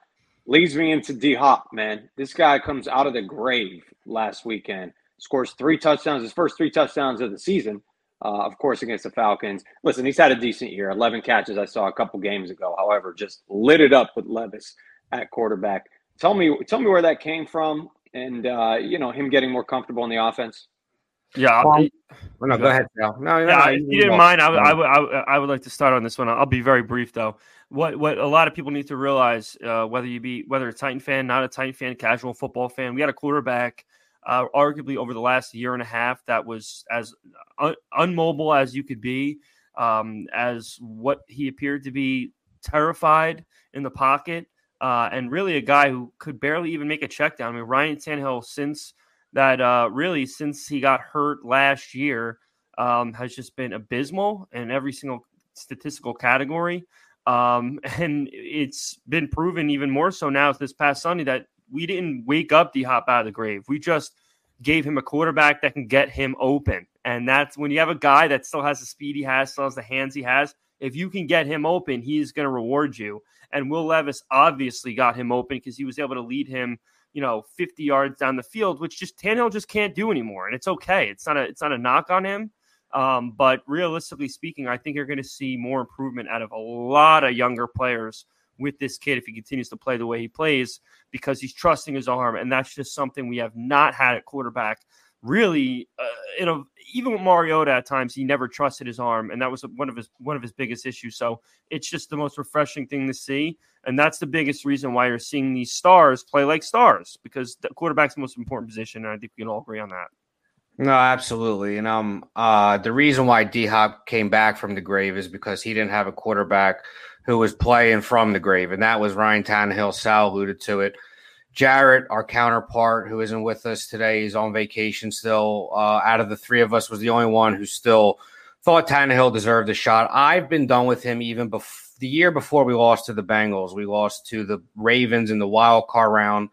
Leads 0.46 0.74
me 0.74 0.92
into 0.92 1.12
D 1.12 1.34
Hop, 1.34 1.66
man. 1.72 2.08
This 2.16 2.34
guy 2.34 2.58
comes 2.58 2.88
out 2.88 3.06
of 3.06 3.12
the 3.12 3.22
grave 3.22 3.82
last 4.06 4.44
weekend, 4.44 4.92
scores 5.18 5.52
three 5.52 5.78
touchdowns, 5.78 6.22
his 6.22 6.32
first 6.32 6.56
three 6.56 6.70
touchdowns 6.70 7.20
of 7.20 7.30
the 7.30 7.38
season, 7.38 7.82
uh, 8.22 8.42
of 8.42 8.56
course, 8.58 8.82
against 8.82 9.04
the 9.04 9.10
Falcons. 9.10 9.64
Listen, 9.82 10.04
he's 10.04 10.18
had 10.18 10.32
a 10.32 10.36
decent 10.36 10.72
year 10.72 10.90
11 10.90 11.22
catches 11.22 11.56
I 11.56 11.64
saw 11.64 11.88
a 11.88 11.92
couple 11.92 12.20
games 12.20 12.50
ago. 12.50 12.74
However, 12.78 13.14
just 13.14 13.42
lit 13.48 13.80
it 13.80 13.92
up 13.92 14.12
with 14.16 14.26
Levis 14.26 14.74
at 15.12 15.30
quarterback. 15.30 15.86
Tell 16.18 16.34
me, 16.34 16.56
tell 16.66 16.78
me 16.78 16.86
where 16.86 17.02
that 17.02 17.20
came 17.20 17.46
from, 17.46 17.88
and 18.12 18.46
uh, 18.46 18.76
you 18.80 18.98
know 18.98 19.10
him 19.10 19.28
getting 19.28 19.50
more 19.50 19.64
comfortable 19.64 20.04
in 20.04 20.10
the 20.10 20.24
offense. 20.24 20.68
Yeah. 21.36 21.64
Well, 21.64 21.88
no, 22.42 22.56
go 22.56 22.66
ahead, 22.66 22.86
Sal. 22.96 23.16
No, 23.20 23.44
no, 23.44 23.46
yeah, 23.46 23.64
no, 23.64 23.70
you 23.70 24.02
didn't 24.02 24.16
mind, 24.16 24.40
I, 24.40 24.46
I, 24.46 24.72
I, 24.72 25.20
I 25.34 25.38
would 25.38 25.48
like 25.48 25.62
to 25.62 25.70
start 25.70 25.92
on 25.92 26.04
this 26.04 26.16
one. 26.16 26.28
I'll 26.28 26.46
be 26.46 26.60
very 26.60 26.82
brief 26.82 27.12
though. 27.12 27.36
What 27.70 27.96
what 27.98 28.18
a 28.18 28.26
lot 28.26 28.46
of 28.46 28.54
people 28.54 28.70
need 28.70 28.86
to 28.88 28.96
realize, 28.96 29.56
uh, 29.64 29.86
whether 29.86 30.06
you 30.06 30.20
be 30.20 30.44
whether 30.46 30.68
a 30.68 30.72
Titan 30.72 31.00
fan, 31.00 31.26
not 31.26 31.42
a 31.42 31.48
Titan 31.48 31.72
fan, 31.72 31.96
casual 31.96 32.34
football 32.34 32.68
fan, 32.68 32.94
we 32.94 33.00
had 33.00 33.10
a 33.10 33.14
quarterback, 33.14 33.84
uh, 34.24 34.46
arguably 34.54 34.96
over 34.96 35.12
the 35.12 35.20
last 35.20 35.54
year 35.54 35.74
and 35.74 35.82
a 35.82 35.86
half, 35.86 36.24
that 36.26 36.46
was 36.46 36.84
as 36.90 37.14
un- 37.58 37.74
unmobile 37.98 38.56
as 38.56 38.76
you 38.76 38.84
could 38.84 39.00
be, 39.00 39.38
um, 39.76 40.26
as 40.32 40.76
what 40.80 41.22
he 41.26 41.48
appeared 41.48 41.82
to 41.84 41.90
be 41.90 42.30
terrified 42.62 43.44
in 43.72 43.82
the 43.82 43.90
pocket 43.90 44.46
uh, 44.80 45.08
and 45.12 45.30
really 45.30 45.56
a 45.56 45.62
guy 45.62 45.90
who 45.90 46.12
could 46.18 46.40
barely 46.40 46.72
even 46.72 46.88
make 46.88 47.02
a 47.02 47.08
check 47.08 47.38
down. 47.38 47.54
I 47.54 47.56
mean, 47.56 47.64
Ryan 47.64 47.96
Tannehill, 47.96 48.44
since 48.44 48.94
that, 49.32 49.60
uh, 49.60 49.88
really 49.92 50.26
since 50.26 50.66
he 50.66 50.80
got 50.80 51.00
hurt 51.00 51.44
last 51.44 51.94
year, 51.94 52.38
um, 52.78 53.12
has 53.12 53.34
just 53.34 53.56
been 53.56 53.72
abysmal 53.72 54.48
in 54.52 54.70
every 54.70 54.92
single 54.92 55.24
statistical 55.54 56.14
category. 56.14 56.84
Um, 57.26 57.80
and 57.98 58.28
it's 58.32 58.98
been 59.08 59.28
proven 59.28 59.70
even 59.70 59.90
more 59.90 60.10
so 60.10 60.28
now 60.28 60.52
this 60.52 60.72
past 60.72 61.02
Sunday 61.02 61.24
that 61.24 61.46
we 61.70 61.86
didn't 61.86 62.24
wake 62.26 62.52
up 62.52 62.72
D 62.72 62.82
Hop 62.82 63.06
out 63.08 63.20
of 63.20 63.26
the 63.26 63.32
grave. 63.32 63.64
We 63.68 63.78
just 63.78 64.12
gave 64.62 64.84
him 64.84 64.98
a 64.98 65.02
quarterback 65.02 65.62
that 65.62 65.74
can 65.74 65.86
get 65.86 66.08
him 66.10 66.36
open. 66.38 66.86
And 67.04 67.28
that's 67.28 67.58
when 67.58 67.70
you 67.70 67.78
have 67.80 67.88
a 67.88 67.94
guy 67.94 68.28
that 68.28 68.46
still 68.46 68.62
has 68.62 68.80
the 68.80 68.86
speed 68.86 69.16
he 69.16 69.22
has, 69.22 69.52
still 69.52 69.64
has 69.64 69.74
the 69.74 69.82
hands 69.82 70.14
he 70.14 70.22
has. 70.22 70.54
If 70.84 70.94
you 70.94 71.08
can 71.08 71.26
get 71.26 71.46
him 71.46 71.64
open, 71.64 72.02
he's 72.02 72.30
going 72.30 72.44
to 72.44 72.50
reward 72.50 72.98
you. 72.98 73.22
And 73.52 73.70
Will 73.70 73.86
Levis 73.86 74.22
obviously 74.30 74.94
got 74.94 75.16
him 75.16 75.32
open 75.32 75.56
because 75.56 75.76
he 75.76 75.84
was 75.84 75.98
able 75.98 76.14
to 76.14 76.20
lead 76.20 76.46
him, 76.46 76.78
you 77.14 77.22
know, 77.22 77.42
50 77.56 77.82
yards 77.82 78.18
down 78.18 78.36
the 78.36 78.42
field, 78.42 78.80
which 78.80 78.98
just 78.98 79.18
Tannehill 79.18 79.50
just 79.50 79.68
can't 79.68 79.94
do 79.94 80.10
anymore. 80.10 80.46
And 80.46 80.54
it's 80.54 80.68
okay. 80.68 81.08
It's 81.08 81.26
not 81.26 81.38
a 81.38 81.42
it's 81.42 81.62
not 81.62 81.72
a 81.72 81.78
knock 81.78 82.10
on 82.10 82.24
him. 82.24 82.50
Um, 82.92 83.32
but 83.32 83.62
realistically 83.66 84.28
speaking, 84.28 84.68
I 84.68 84.76
think 84.76 84.94
you're 84.94 85.06
going 85.06 85.16
to 85.16 85.24
see 85.24 85.56
more 85.56 85.80
improvement 85.80 86.28
out 86.28 86.42
of 86.42 86.52
a 86.52 86.58
lot 86.58 87.24
of 87.24 87.32
younger 87.32 87.66
players 87.66 88.26
with 88.58 88.78
this 88.78 88.98
kid 88.98 89.18
if 89.18 89.26
he 89.26 89.32
continues 89.32 89.68
to 89.70 89.76
play 89.76 89.96
the 89.96 90.06
way 90.06 90.20
he 90.20 90.28
plays 90.28 90.80
because 91.10 91.40
he's 91.40 91.52
trusting 91.52 91.94
his 91.94 92.08
arm, 92.08 92.36
and 92.36 92.52
that's 92.52 92.74
just 92.74 92.94
something 92.94 93.26
we 93.26 93.38
have 93.38 93.56
not 93.56 93.94
had 93.94 94.14
at 94.14 94.24
quarterback 94.24 94.82
really 95.24 95.88
uh, 95.98 96.04
you 96.38 96.46
know 96.46 96.66
even 96.92 97.12
with 97.12 97.20
Mariota 97.20 97.72
at 97.72 97.86
times 97.86 98.14
he 98.14 98.22
never 98.22 98.46
trusted 98.46 98.86
his 98.86 99.00
arm 99.00 99.30
and 99.30 99.40
that 99.42 99.50
was 99.50 99.62
one 99.74 99.88
of 99.88 99.96
his 99.96 100.10
one 100.18 100.36
of 100.36 100.42
his 100.42 100.52
biggest 100.52 100.86
issues 100.86 101.16
so 101.16 101.40
it's 101.70 101.88
just 101.88 102.10
the 102.10 102.16
most 102.16 102.38
refreshing 102.38 102.86
thing 102.86 103.06
to 103.06 103.14
see 103.14 103.58
and 103.86 103.98
that's 103.98 104.18
the 104.18 104.26
biggest 104.26 104.64
reason 104.64 104.92
why 104.92 105.08
you're 105.08 105.18
seeing 105.18 105.54
these 105.54 105.72
stars 105.72 106.22
play 106.22 106.44
like 106.44 106.62
stars 106.62 107.18
because 107.22 107.56
the 107.62 107.68
quarterback's 107.70 108.14
the 108.14 108.20
most 108.20 108.36
important 108.36 108.68
position 108.68 109.04
and 109.04 109.12
I 109.12 109.16
think 109.16 109.32
we 109.36 109.42
can 109.42 109.48
all 109.48 109.62
agree 109.62 109.80
on 109.80 109.88
that 109.88 110.08
No, 110.76 110.92
absolutely. 110.92 111.78
And 111.78 111.88
um 111.88 112.24
uh 112.36 112.78
the 112.78 112.92
reason 112.92 113.26
why 113.26 113.44
D 113.44 113.66
Hop 113.66 114.06
came 114.06 114.28
back 114.28 114.58
from 114.58 114.74
the 114.74 114.80
grave 114.80 115.16
is 115.16 115.26
because 115.26 115.62
he 115.62 115.72
didn't 115.72 115.90
have 115.90 116.06
a 116.06 116.12
quarterback 116.12 116.84
who 117.26 117.38
was 117.38 117.54
playing 117.54 118.02
from 118.02 118.32
the 118.32 118.40
grave, 118.40 118.70
and 118.70 118.82
that 118.82 119.00
was 119.00 119.14
Ryan 119.14 119.42
Tannehill. 119.42 119.94
Sal 119.94 120.28
alluded 120.28 120.60
to 120.62 120.80
it. 120.80 120.94
Jarrett, 121.54 122.06
our 122.10 122.24
counterpart, 122.24 123.08
who 123.08 123.20
isn't 123.20 123.42
with 123.42 123.64
us 123.64 123.86
today, 123.86 124.24
is 124.24 124.36
on 124.36 124.52
vacation 124.52 125.10
still. 125.10 125.70
Uh, 125.72 126.00
out 126.04 126.20
of 126.20 126.28
the 126.28 126.36
three 126.36 126.60
of 126.60 126.74
us, 126.74 126.90
was 126.90 127.00
the 127.00 127.10
only 127.10 127.26
one 127.26 127.54
who 127.54 127.64
still 127.64 128.18
thought 128.62 128.88
Tannehill 128.88 129.32
deserved 129.32 129.68
a 129.68 129.74
shot. 129.74 130.10
I've 130.12 130.48
been 130.48 130.66
done 130.66 130.86
with 130.86 131.02
him 131.02 131.22
even 131.22 131.48
before 131.48 131.84
the 131.98 132.08
year 132.08 132.30
before 132.30 132.64
we 132.64 132.74
lost 132.74 133.06
to 133.06 133.12
the 133.12 133.22
Bengals. 133.22 133.74
We 133.74 133.86
lost 133.86 134.26
to 134.26 134.44
the 134.44 134.62
Ravens 134.76 135.30
in 135.30 135.38
the 135.38 135.48
wild 135.48 135.88
card 135.88 136.12
round. 136.12 136.50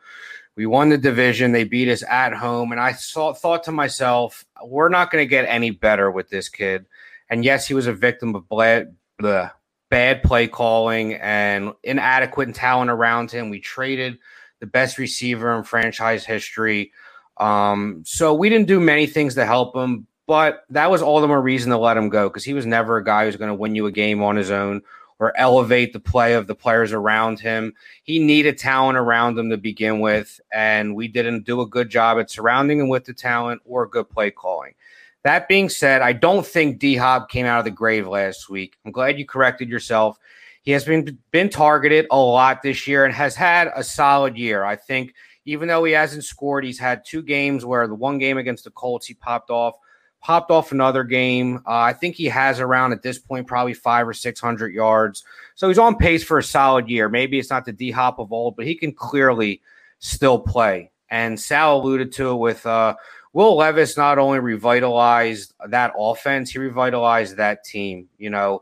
We 0.55 0.65
won 0.65 0.89
the 0.89 0.97
division. 0.97 1.51
They 1.51 1.63
beat 1.63 1.89
us 1.89 2.03
at 2.03 2.33
home, 2.33 2.71
and 2.71 2.79
I 2.79 2.91
saw, 2.91 3.33
thought 3.33 3.63
to 3.63 3.71
myself, 3.71 4.45
we're 4.63 4.89
not 4.89 5.11
going 5.11 5.23
to 5.23 5.29
get 5.29 5.45
any 5.47 5.71
better 5.71 6.11
with 6.11 6.29
this 6.29 6.49
kid. 6.49 6.85
And 7.29 7.43
yes, 7.43 7.67
he 7.67 7.73
was 7.73 7.87
a 7.87 7.93
victim 7.93 8.35
of 8.35 8.45
the 8.49 9.51
bad 9.89 10.23
play 10.23 10.47
calling 10.47 11.15
and 11.15 11.73
inadequate 11.83 12.53
talent 12.53 12.91
around 12.91 13.31
him. 13.31 13.49
We 13.49 13.59
traded 13.59 14.19
the 14.61 14.67
best 14.67 14.97
receiver 14.97 15.57
in 15.57 15.63
franchise 15.63 16.25
history. 16.25 16.93
Um, 17.37 18.03
so 18.05 18.33
we 18.33 18.47
didn't 18.47 18.67
do 18.67 18.79
many 18.79 19.07
things 19.07 19.35
to 19.35 19.45
help 19.45 19.75
him, 19.75 20.07
but 20.27 20.63
that 20.69 20.89
was 20.89 21.01
all 21.01 21.19
the 21.19 21.27
more 21.27 21.41
reason 21.41 21.71
to 21.71 21.77
let 21.77 21.97
him 21.97 22.07
go 22.07 22.29
because 22.29 22.45
he 22.45 22.53
was 22.53 22.65
never 22.65 22.95
a 22.95 23.03
guy 23.03 23.25
who's 23.25 23.35
going 23.35 23.49
to 23.49 23.55
win 23.55 23.75
you 23.75 23.87
a 23.87 23.91
game 23.91 24.23
on 24.23 24.37
his 24.37 24.51
own 24.51 24.81
or 25.19 25.37
elevate 25.37 25.93
the 25.93 25.99
play 25.99 26.33
of 26.33 26.47
the 26.47 26.55
players 26.55 26.93
around 26.93 27.39
him. 27.39 27.73
He 28.03 28.19
needed 28.19 28.57
talent 28.57 28.97
around 28.97 29.37
him 29.37 29.49
to 29.49 29.57
begin 29.57 29.99
with, 29.99 30.39
and 30.53 30.95
we 30.95 31.07
didn't 31.07 31.45
do 31.45 31.61
a 31.61 31.67
good 31.67 31.89
job 31.89 32.19
at 32.19 32.31
surrounding 32.31 32.79
him 32.79 32.89
with 32.89 33.05
the 33.05 33.13
talent 33.13 33.61
or 33.65 33.85
good 33.85 34.09
play 34.09 34.31
calling. 34.31 34.73
That 35.23 35.47
being 35.47 35.69
said, 35.69 36.01
I 36.01 36.13
don't 36.13 36.45
think 36.45 36.79
D 36.79 36.95
Hop 36.95 37.29
came 37.29 37.45
out 37.45 37.59
of 37.59 37.65
the 37.65 37.71
grave 37.71 38.07
last 38.07 38.49
week. 38.49 38.77
I'm 38.85 38.91
glad 38.91 39.19
you 39.19 39.25
corrected 39.25 39.69
yourself. 39.69 40.17
He 40.63 40.71
has 40.71 40.85
been 40.85 41.17
been 41.31 41.49
targeted 41.49 42.07
a 42.11 42.17
lot 42.17 42.61
this 42.61 42.87
year 42.87 43.05
and 43.05 43.13
has 43.13 43.35
had 43.35 43.71
a 43.75 43.83
solid 43.83 44.37
year. 44.37 44.63
I 44.63 44.75
think 44.75 45.13
even 45.45 45.67
though 45.67 45.83
he 45.83 45.93
hasn't 45.93 46.23
scored, 46.23 46.63
he's 46.63 46.79
had 46.79 47.03
two 47.03 47.23
games 47.23 47.65
where 47.65 47.87
the 47.87 47.95
one 47.95 48.19
game 48.19 48.37
against 48.37 48.63
the 48.63 48.71
Colts 48.71 49.07
he 49.07 49.15
popped 49.15 49.49
off, 49.49 49.75
popped 50.21 50.51
off 50.51 50.71
another 50.71 51.03
game. 51.03 51.63
Uh, 51.65 51.79
I 51.79 51.93
think 51.93 52.15
he 52.15 52.25
has 52.25 52.59
around 52.59 52.91
at 52.91 53.01
this 53.01 53.17
point 53.17 53.47
probably 53.47 53.73
five 53.73 54.07
or 54.07 54.13
six 54.13 54.39
hundred 54.39 54.73
yards. 54.73 55.23
So 55.55 55.67
he's 55.67 55.79
on 55.79 55.97
pace 55.97 56.23
for 56.23 56.37
a 56.37 56.43
solid 56.43 56.87
year. 56.87 57.09
Maybe 57.09 57.39
it's 57.39 57.49
not 57.49 57.65
the 57.65 57.73
D 57.73 57.89
Hop 57.89 58.19
of 58.19 58.31
old, 58.31 58.55
but 58.55 58.67
he 58.67 58.75
can 58.75 58.93
clearly 58.93 59.61
still 59.97 60.37
play. 60.37 60.91
And 61.09 61.39
Sal 61.39 61.77
alluded 61.77 62.11
to 62.13 62.31
it 62.31 62.35
with 62.35 62.65
uh, 62.67 62.95
Will 63.33 63.57
Levis. 63.57 63.97
Not 63.97 64.19
only 64.19 64.39
revitalized 64.39 65.53
that 65.69 65.93
offense, 65.97 66.51
he 66.51 66.59
revitalized 66.59 67.37
that 67.37 67.63
team. 67.63 68.09
You 68.19 68.29
know 68.29 68.61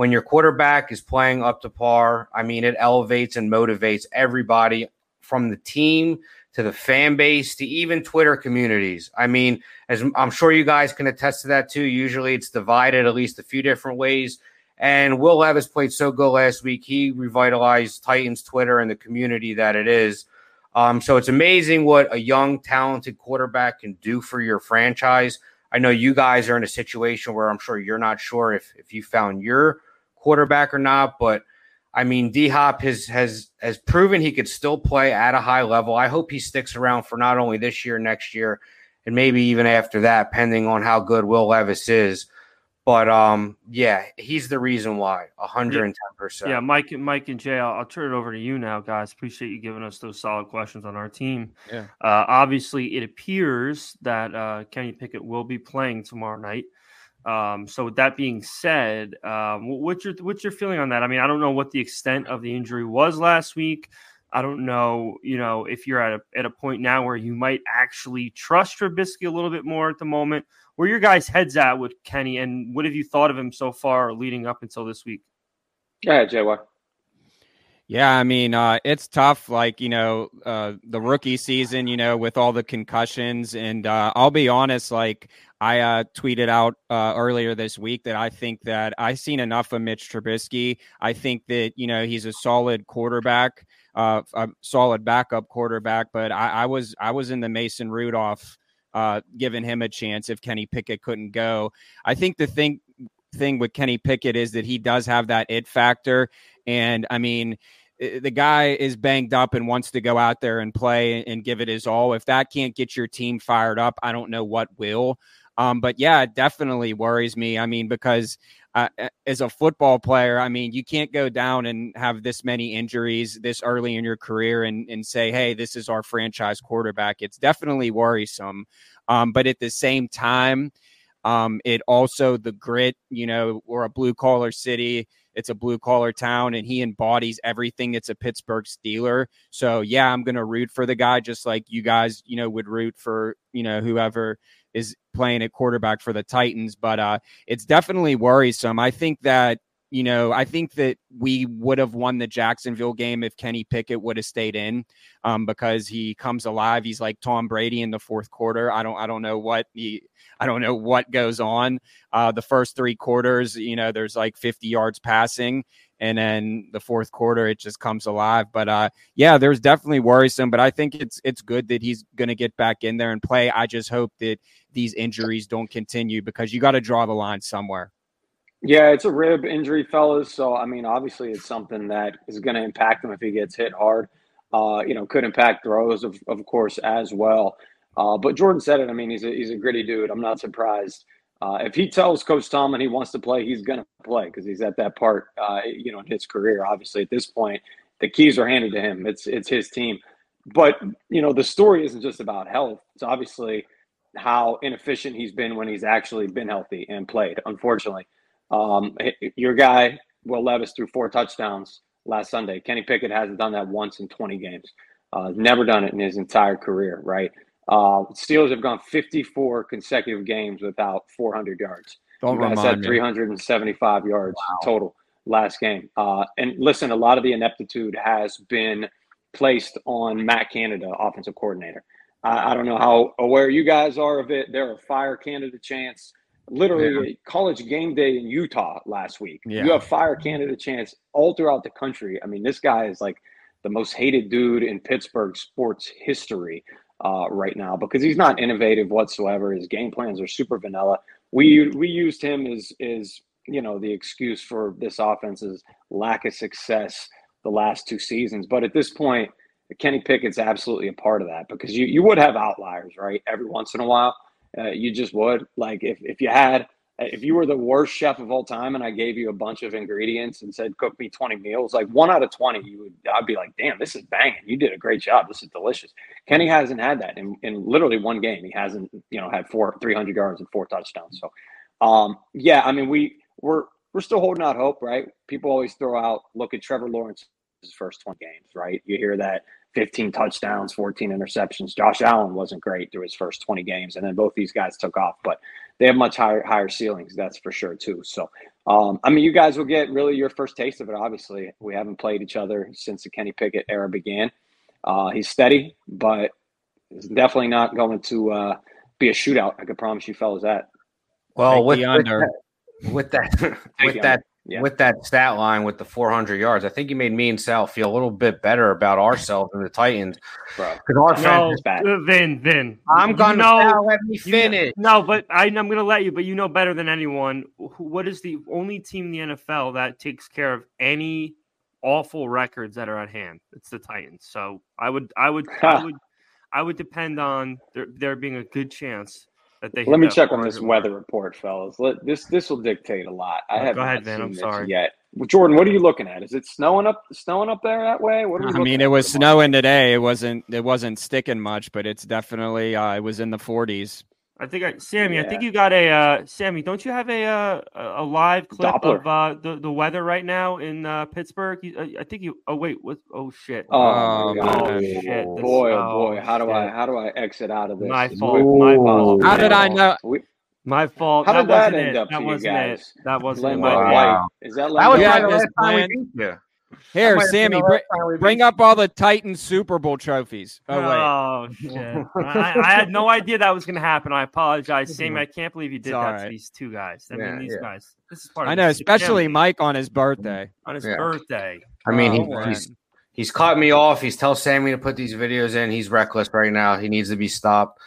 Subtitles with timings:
[0.00, 4.88] when your quarterback is playing up to par, I mean, it elevates and motivates everybody
[5.20, 6.20] from the team
[6.54, 9.10] to the fan base to even Twitter communities.
[9.18, 11.82] I mean, as I'm sure you guys can attest to that too.
[11.82, 14.38] Usually it's divided at least a few different ways.
[14.78, 16.82] And Will Levis played so good last week.
[16.82, 20.24] He revitalized Titans Twitter and the community that it is.
[20.74, 25.40] Um, so it's amazing what a young, talented quarterback can do for your franchise.
[25.70, 28.72] I know you guys are in a situation where I'm sure you're not sure if
[28.78, 29.82] if you found your
[30.20, 31.42] quarterback or not, but
[31.92, 35.62] I mean, D Hop has has has proven he could still play at a high
[35.62, 35.94] level.
[35.94, 38.60] I hope he sticks around for not only this year, next year,
[39.06, 42.26] and maybe even after that, depending on how good Will Levis is.
[42.84, 45.26] But um, yeah, he's the reason why.
[45.36, 46.50] hundred and ten percent.
[46.50, 49.12] Yeah, Mike, Mike and Jay, I'll, I'll, turn it over to you now, guys.
[49.12, 51.52] Appreciate you giving us those solid questions on our team.
[51.70, 51.86] Yeah.
[52.00, 56.64] Uh, obviously, it appears that uh, Kenny Pickett will be playing tomorrow night.
[57.24, 61.02] Um, so with that being said, um, what's your what's your feeling on that?
[61.02, 63.90] I mean, I don't know what the extent of the injury was last week.
[64.32, 67.34] I don't know, you know, if you're at a at a point now where you
[67.34, 70.46] might actually trust Trubisky a little bit more at the moment.
[70.76, 73.70] Where your guys' heads at with Kenny, and what have you thought of him so
[73.70, 75.20] far leading up until this week?
[76.02, 76.58] Yeah, JY.
[77.90, 79.48] Yeah, I mean, uh, it's tough.
[79.48, 84.12] Like you know, uh, the rookie season, you know, with all the concussions, and uh,
[84.14, 85.28] I'll be honest, like
[85.60, 89.72] I uh, tweeted out uh, earlier this week that I think that I've seen enough
[89.72, 90.76] of Mitch Trubisky.
[91.00, 93.66] I think that you know he's a solid quarterback,
[93.96, 96.12] uh, a solid backup quarterback.
[96.12, 98.56] But I, I was I was in the Mason Rudolph,
[99.36, 101.72] giving him a chance if Kenny Pickett couldn't go.
[102.04, 102.82] I think the thing
[103.34, 106.28] thing with Kenny Pickett is that he does have that it factor,
[106.66, 107.56] and I mean
[108.00, 111.60] the guy is banged up and wants to go out there and play and give
[111.60, 112.14] it his all.
[112.14, 115.18] If that can't get your team fired up, I don't know what will.
[115.58, 117.58] Um, but yeah, it definitely worries me.
[117.58, 118.38] I mean, because
[118.74, 118.88] uh,
[119.26, 123.38] as a football player, I mean, you can't go down and have this many injuries
[123.42, 127.16] this early in your career and, and say, hey, this is our franchise quarterback.
[127.20, 128.64] It's definitely worrisome.
[129.08, 130.72] Um, but at the same time,
[131.24, 135.08] um, it also the grit, you know, we're a blue collar city.
[135.34, 139.26] It's a blue collar town, and he embodies everything that's a Pittsburgh Steeler.
[139.50, 142.68] So yeah, I'm gonna root for the guy, just like you guys, you know, would
[142.68, 144.38] root for you know whoever
[144.74, 148.78] is playing at quarterback for the Titans, but uh, it's definitely worrisome.
[148.78, 149.58] I think that
[149.90, 154.00] you know, I think that we would have won the Jacksonville game if Kenny Pickett
[154.00, 154.84] would have stayed in,
[155.24, 156.84] um, because he comes alive.
[156.84, 158.70] He's like Tom Brady in the fourth quarter.
[158.70, 160.02] I don't, I don't know what he,
[160.38, 161.80] I don't know what goes on.
[162.12, 165.64] Uh, the first three quarters, you know, there's like 50 yards passing,
[165.98, 168.46] and then the fourth quarter it just comes alive.
[168.52, 170.50] But uh, yeah, there's definitely worrisome.
[170.50, 173.20] But I think it's it's good that he's going to get back in there and
[173.20, 173.50] play.
[173.50, 174.38] I just hope that
[174.72, 177.90] these injuries don't continue because you got to draw the line somewhere.
[178.62, 180.34] Yeah, it's a rib injury, fellas.
[180.34, 183.56] So, I mean, obviously, it's something that is going to impact him if he gets
[183.56, 184.08] hit hard.
[184.52, 187.56] Uh, you know, could impact throws, of, of course, as well.
[187.96, 188.90] Uh, but Jordan said it.
[188.90, 190.10] I mean, he's a, he's a gritty dude.
[190.10, 191.04] I'm not surprised.
[191.40, 194.44] Uh, if he tells Coach Tomlin he wants to play, he's going to play because
[194.44, 196.66] he's at that part, uh, you know, in his career.
[196.66, 197.62] Obviously, at this point,
[198.00, 199.06] the keys are handed to him.
[199.06, 199.98] It's it's his team.
[200.54, 200.76] But
[201.08, 202.80] you know, the story isn't just about health.
[202.94, 203.66] It's obviously
[204.16, 207.40] how inefficient he's been when he's actually been healthy and played.
[207.46, 208.06] Unfortunately,
[208.50, 208.96] um,
[209.36, 212.60] your guy, Will Levis, threw four touchdowns last Sunday.
[212.60, 214.72] Kenny Pickett hasn't done that once in 20 games.
[215.12, 217.32] Uh, never done it in his entire career, right?
[217.68, 221.98] Uh, Steelers have gone 54 consecutive games without 400 yards.
[222.20, 224.58] Don't you guys had 375 yards wow.
[224.64, 225.88] total last game.
[225.96, 228.88] Uh, and listen, a lot of the ineptitude has been
[229.32, 231.84] placed on Matt Canada, offensive coordinator.
[232.22, 234.48] I, I don't know how aware you guys are of it.
[234.52, 236.12] There are fire Canada chants
[236.50, 237.14] literally yeah.
[237.24, 239.40] college game day in Utah last week.
[239.46, 239.64] Yeah.
[239.64, 242.20] You have fire Canada chants all throughout the country.
[242.22, 243.16] I mean, this guy is like
[243.62, 246.64] the most hated dude in Pittsburgh sports history
[247.04, 249.52] uh, right now because he's not innovative whatsoever.
[249.52, 250.98] His game plans are super vanilla.
[251.32, 256.34] We we used him as is you know the excuse for this offense's lack of
[256.34, 257.08] success
[257.44, 258.46] the last two seasons.
[258.46, 259.30] But at this point,
[259.78, 263.22] Kenny Pickett's absolutely a part of that because you you would have outliers, right?
[263.26, 264.14] Every once in a while
[264.58, 265.46] uh, you just would.
[265.56, 266.66] Like if, if you had,
[266.98, 269.62] if you were the worst chef of all time and I gave you a bunch
[269.62, 272.92] of ingredients and said, cook me 20 meals, like one out of 20, you would,
[273.12, 274.42] I'd be like, damn, this is banging.
[274.44, 275.26] You did a great job.
[275.26, 275.92] This is delicious.
[276.28, 278.44] Kenny hasn't had that in, in literally one game.
[278.44, 281.20] He hasn't, you know, had four, 300 yards and four touchdowns.
[281.20, 283.64] So, um, yeah, I mean, we, we're,
[283.94, 285.08] we're still holding out hope, right?
[285.26, 287.28] People always throw out, look at Trevor Lawrence's
[287.76, 288.82] first 20 games, right?
[288.84, 289.42] You hear that
[289.74, 291.76] 15 touchdowns, 14 interceptions.
[291.76, 294.96] Josh Allen wasn't great through his first 20 games, and then both these guys took
[294.96, 295.40] off, but
[295.78, 298.02] they have much higher higher ceilings, that's for sure too.
[298.04, 298.30] So,
[298.66, 300.94] um, I mean, you guys will get really your first taste of it.
[300.94, 304.30] Obviously, we haven't played each other since the Kenny Pickett era began.
[304.84, 306.32] Uh, he's steady, but
[306.90, 308.56] it's definitely not going to uh,
[308.98, 309.54] be a shootout.
[309.58, 310.68] I can promise you, fellas, that.
[311.36, 312.30] Well, with, with, that,
[312.90, 314.60] with that, with that yeah.
[314.60, 316.64] with that stat line with the 400 yards.
[316.64, 319.64] I think you made me and Sal feel a little bit better about ourselves and
[319.64, 320.18] the Titans.
[320.56, 321.86] Because our no, is bad.
[321.86, 322.78] Uh, Vin, Vin.
[322.88, 324.72] I'm going to know, let me finish.
[324.76, 327.44] You, no, but I, am going to let you, but you know better than anyone.
[327.78, 331.34] What is the only team in the NFL that takes care of any
[331.82, 333.40] awful records that are at hand?
[333.52, 334.26] It's the Titans.
[334.28, 335.94] So I would, I would, I would,
[336.52, 339.29] I would depend on there, there being a good chance that they.
[339.62, 341.78] Let me check on this weather report, fellas.
[341.78, 343.42] Let this this will dictate a lot.
[343.50, 344.68] I oh, haven't ahead, man, I'm sorry.
[344.68, 344.92] yet.
[345.26, 346.22] Jordan, what are you looking at?
[346.22, 348.24] Is it snowing up snowing up there that way?
[348.24, 349.92] What I mean, it was snowing today.
[349.92, 354.04] It wasn't it wasn't sticking much, but it's definitely uh, it was in the 40s.
[354.40, 355.16] I think I, Sammy.
[355.16, 355.22] Yeah.
[355.22, 356.62] I think you got a uh, Sammy.
[356.62, 359.00] Don't you have a uh, a live clip Doppler.
[359.00, 361.58] of uh, the the weather right now in uh, Pittsburgh?
[361.62, 362.38] You, uh, I think you.
[362.48, 362.98] Oh wait, what?
[363.12, 363.66] Oh shit!
[363.70, 365.26] Oh, oh shit!
[365.26, 366.20] boy, oh boy!
[366.22, 366.54] How do shit.
[366.54, 367.88] I how do I exit out of this?
[367.88, 368.58] My fault.
[368.58, 369.22] My fault.
[369.22, 369.96] How did I know?
[370.02, 370.20] We,
[370.64, 371.26] my fault.
[371.26, 371.96] How did that, that end it.
[371.96, 372.82] up that wasn't it.
[373.04, 373.58] That wasn't it.
[373.58, 374.28] Wow.
[374.40, 376.36] Is that that was yeah, last time we yeah.
[376.92, 380.60] Here, Sammy, bring, bring up all the Titans Super Bowl trophies.
[380.68, 382.06] Oh, oh shit!
[382.16, 384.12] I, I, had no idea that was going to happen.
[384.12, 385.20] I apologize, Sammy.
[385.20, 386.24] I can't believe you did that right.
[386.24, 387.06] to these two guys.
[387.10, 387.60] I yeah, mean, these yeah.
[387.60, 387.94] guys.
[388.08, 388.48] This is part.
[388.48, 390.50] I know, especially Mike on his birthday.
[390.66, 390.96] On his yeah.
[390.96, 391.60] birthday.
[391.86, 392.72] I mean, oh, he, he's
[393.12, 394.00] he's caught me off.
[394.00, 395.70] He's telling Sammy to put these videos in.
[395.70, 396.76] He's reckless right now.
[396.76, 397.80] He needs to be stopped.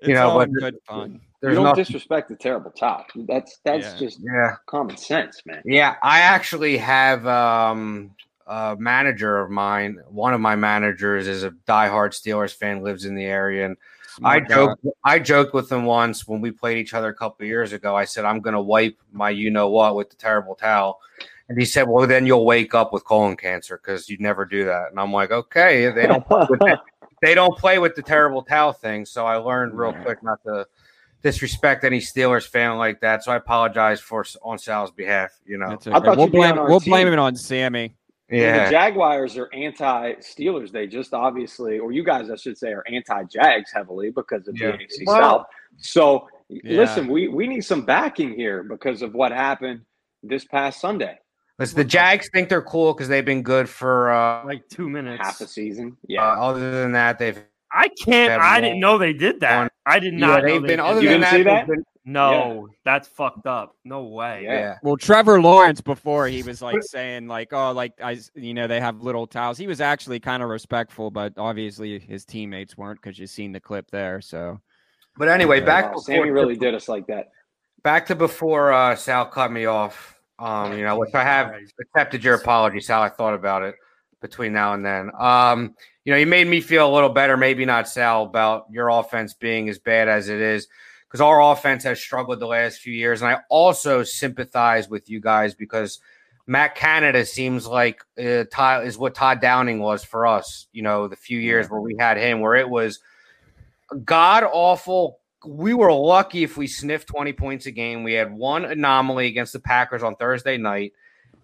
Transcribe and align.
It's 0.00 0.08
you 0.08 0.14
know, 0.14 0.34
but 0.34 0.50
good 0.52 0.76
fun. 0.86 1.20
There's 1.42 1.58
you 1.58 1.64
don't 1.64 1.74
disrespect 1.74 2.28
the 2.28 2.36
terrible 2.36 2.70
towel. 2.70 3.04
That's 3.16 3.58
that's 3.64 3.84
yeah. 3.84 3.98
just 3.98 4.20
yeah. 4.22 4.54
common 4.66 4.96
sense, 4.96 5.42
man. 5.44 5.60
Yeah, 5.64 5.96
I 6.00 6.20
actually 6.20 6.76
have 6.76 7.26
um, 7.26 8.12
a 8.46 8.76
manager 8.78 9.40
of 9.40 9.50
mine. 9.50 9.98
One 10.08 10.34
of 10.34 10.40
my 10.40 10.54
managers 10.54 11.26
is 11.26 11.42
a 11.42 11.50
diehard 11.66 12.10
Steelers 12.10 12.54
fan, 12.54 12.84
lives 12.84 13.06
in 13.06 13.16
the 13.16 13.24
area, 13.24 13.66
and 13.66 13.76
I 14.22 14.38
joked. 14.38 14.86
I 15.04 15.18
joked 15.18 15.52
with 15.52 15.70
him 15.70 15.84
once 15.84 16.28
when 16.28 16.40
we 16.40 16.52
played 16.52 16.78
each 16.78 16.94
other 16.94 17.08
a 17.08 17.14
couple 17.14 17.44
years 17.44 17.72
ago. 17.72 17.96
I 17.96 18.04
said 18.04 18.24
I'm 18.24 18.40
going 18.40 18.54
to 18.54 18.62
wipe 18.62 18.96
my 19.10 19.30
you 19.30 19.50
know 19.50 19.68
what 19.68 19.96
with 19.96 20.10
the 20.10 20.16
terrible 20.16 20.54
towel, 20.54 21.00
and 21.48 21.58
he 21.58 21.64
said, 21.64 21.88
"Well, 21.88 22.06
then 22.06 22.24
you'll 22.24 22.46
wake 22.46 22.72
up 22.72 22.92
with 22.92 23.04
colon 23.04 23.36
cancer 23.36 23.80
because 23.82 24.08
you'd 24.08 24.20
never 24.20 24.44
do 24.44 24.64
that." 24.66 24.92
And 24.92 25.00
I'm 25.00 25.12
like, 25.12 25.32
"Okay, 25.32 25.90
they 25.90 26.06
don't." 26.06 26.24
they 27.22 27.34
don't 27.34 27.56
play 27.56 27.78
with 27.78 27.94
the 27.94 28.02
terrible 28.02 28.42
towel 28.42 28.72
thing, 28.72 29.06
so 29.06 29.26
I 29.26 29.36
learned 29.36 29.74
real 29.74 29.92
quick 29.92 30.22
not 30.22 30.42
to 30.44 30.66
disrespect 31.22 31.84
any 31.84 31.98
Steelers 31.98 32.46
fan 32.46 32.76
like 32.76 33.00
that. 33.00 33.24
So 33.24 33.32
I 33.32 33.36
apologize 33.36 34.00
for 34.00 34.24
on 34.42 34.58
Sal's 34.58 34.90
behalf. 34.90 35.30
You 35.46 35.58
know, 35.58 35.78
okay. 35.86 35.90
we'll 35.90 36.28
blame 36.28 36.56
we'll 36.56 36.80
team. 36.80 36.90
blame 36.90 37.08
it 37.08 37.18
on 37.18 37.36
Sammy. 37.36 37.94
Yeah, 38.30 38.64
the 38.64 38.70
Jaguars 38.70 39.36
are 39.36 39.52
anti-Steelers. 39.52 40.72
They 40.72 40.86
just 40.86 41.12
obviously, 41.12 41.78
or 41.78 41.92
you 41.92 42.02
guys, 42.02 42.30
I 42.30 42.36
should 42.36 42.56
say, 42.56 42.72
are 42.72 42.84
anti-Jags 42.90 43.70
heavily 43.70 44.10
because 44.10 44.48
of 44.48 44.58
yeah. 44.58 44.72
the 44.72 44.78
AFC 44.78 45.06
well, 45.06 45.20
South. 45.20 45.46
So 45.76 46.28
yeah. 46.48 46.78
listen, 46.78 47.08
we 47.08 47.28
we 47.28 47.46
need 47.46 47.60
some 47.62 47.84
backing 47.84 48.34
here 48.34 48.62
because 48.62 49.02
of 49.02 49.12
what 49.14 49.32
happened 49.32 49.82
this 50.22 50.44
past 50.44 50.80
Sunday. 50.80 51.18
Listen, 51.58 51.76
the 51.76 51.84
Jags 51.84 52.30
think 52.32 52.48
they're 52.48 52.62
cool 52.62 52.94
because 52.94 53.08
they've 53.08 53.24
been 53.24 53.42
good 53.42 53.68
for 53.68 54.10
uh, 54.10 54.44
like 54.46 54.66
two 54.68 54.88
minutes, 54.88 55.22
half 55.22 55.40
a 55.42 55.46
season. 55.46 55.96
Yeah. 56.08 56.26
Uh, 56.26 56.46
other 56.46 56.82
than 56.82 56.92
that, 56.92 57.18
they've 57.18 57.44
I 57.72 57.88
can't. 57.88 58.40
I 58.40 58.60
didn't 58.60 58.80
know 58.80 58.98
they 58.98 59.12
did 59.12 59.40
that. 59.40 59.72
I 59.86 59.98
did 59.98 60.14
not. 60.14 60.42
Yeah, 60.42 60.48
they've 60.48 60.62
been. 60.62 60.76
They 60.76 60.82
other 60.82 61.02
than 61.02 61.20
that, 61.22 61.44
that? 61.44 61.66
Been, 61.66 61.84
no, 62.04 62.66
yeah. 62.68 62.76
that's 62.84 63.08
fucked 63.08 63.46
up. 63.46 63.76
No 63.84 64.04
way. 64.04 64.42
Yeah. 64.44 64.78
Well, 64.82 64.96
Trevor 64.96 65.40
Lawrence 65.40 65.80
before 65.80 66.26
he 66.26 66.42
was 66.44 66.60
like 66.60 66.82
saying 66.82 67.28
like, 67.28 67.52
oh, 67.52 67.72
like 67.72 67.92
I, 68.02 68.18
you 68.34 68.54
know, 68.54 68.66
they 68.66 68.80
have 68.80 69.02
little 69.02 69.26
towels. 69.26 69.56
He 69.56 69.66
was 69.66 69.80
actually 69.80 70.20
kind 70.20 70.42
of 70.42 70.48
respectful, 70.48 71.10
but 71.10 71.32
obviously 71.36 71.98
his 71.98 72.24
teammates 72.24 72.76
weren't 72.76 73.00
because 73.00 73.18
you've 73.18 73.30
seen 73.30 73.52
the 73.52 73.60
clip 73.60 73.90
there. 73.90 74.20
So. 74.20 74.60
But 75.16 75.28
anyway, 75.28 75.60
back. 75.60 75.94
Wow, 75.94 76.00
Sammy 76.00 76.30
really 76.30 76.56
did 76.56 76.74
us 76.74 76.88
like 76.88 77.06
that. 77.06 77.28
Back 77.82 78.06
to 78.06 78.14
before 78.14 78.72
uh, 78.72 78.96
Sal 78.96 79.26
cut 79.26 79.52
me 79.52 79.66
off. 79.66 80.18
Um, 80.38 80.76
you 80.76 80.82
know, 80.82 80.98
which 80.98 81.14
I 81.14 81.22
have 81.22 81.54
accepted 81.80 82.24
your 82.24 82.34
apology, 82.34 82.80
Sal. 82.80 83.02
I 83.02 83.10
thought 83.10 83.34
about 83.34 83.62
it 83.62 83.76
between 84.20 84.52
now 84.52 84.72
and 84.72 84.84
then. 84.84 85.10
Um, 85.18 85.74
you 86.04 86.12
know, 86.12 86.18
you 86.18 86.26
made 86.26 86.46
me 86.46 86.60
feel 86.60 86.90
a 86.90 86.92
little 86.92 87.10
better, 87.10 87.36
maybe 87.36 87.64
not 87.64 87.88
Sal, 87.88 88.24
about 88.24 88.66
your 88.70 88.88
offense 88.88 89.34
being 89.34 89.68
as 89.68 89.78
bad 89.78 90.08
as 90.08 90.28
it 90.28 90.40
is, 90.40 90.66
because 91.06 91.20
our 91.20 91.40
offense 91.52 91.84
has 91.84 92.00
struggled 92.00 92.40
the 92.40 92.46
last 92.46 92.80
few 92.80 92.92
years. 92.92 93.22
And 93.22 93.30
I 93.30 93.40
also 93.48 94.02
sympathize 94.02 94.88
with 94.88 95.08
you 95.08 95.20
guys 95.20 95.54
because 95.54 96.00
Matt 96.46 96.74
Canada 96.74 97.24
seems 97.24 97.66
like 97.66 98.02
uh, 98.18 98.44
Todd, 98.50 98.84
is 98.84 98.98
what 98.98 99.14
Todd 99.14 99.40
Downing 99.40 99.78
was 99.78 100.02
for 100.02 100.26
us, 100.26 100.66
you 100.72 100.82
know, 100.82 101.06
the 101.06 101.16
few 101.16 101.38
years 101.38 101.70
where 101.70 101.80
we 101.80 101.96
had 101.96 102.16
him, 102.16 102.40
where 102.40 102.56
it 102.56 102.68
was 102.68 102.98
god 104.04 104.44
awful. 104.44 105.20
We 105.46 105.74
were 105.74 105.92
lucky 105.92 106.42
if 106.42 106.56
we 106.56 106.66
sniffed 106.66 107.08
20 107.08 107.32
points 107.32 107.66
a 107.66 107.70
game. 107.70 108.04
We 108.04 108.14
had 108.14 108.32
one 108.32 108.64
anomaly 108.64 109.26
against 109.26 109.52
the 109.52 109.60
Packers 109.60 110.02
on 110.02 110.16
Thursday 110.16 110.56
night 110.56 110.92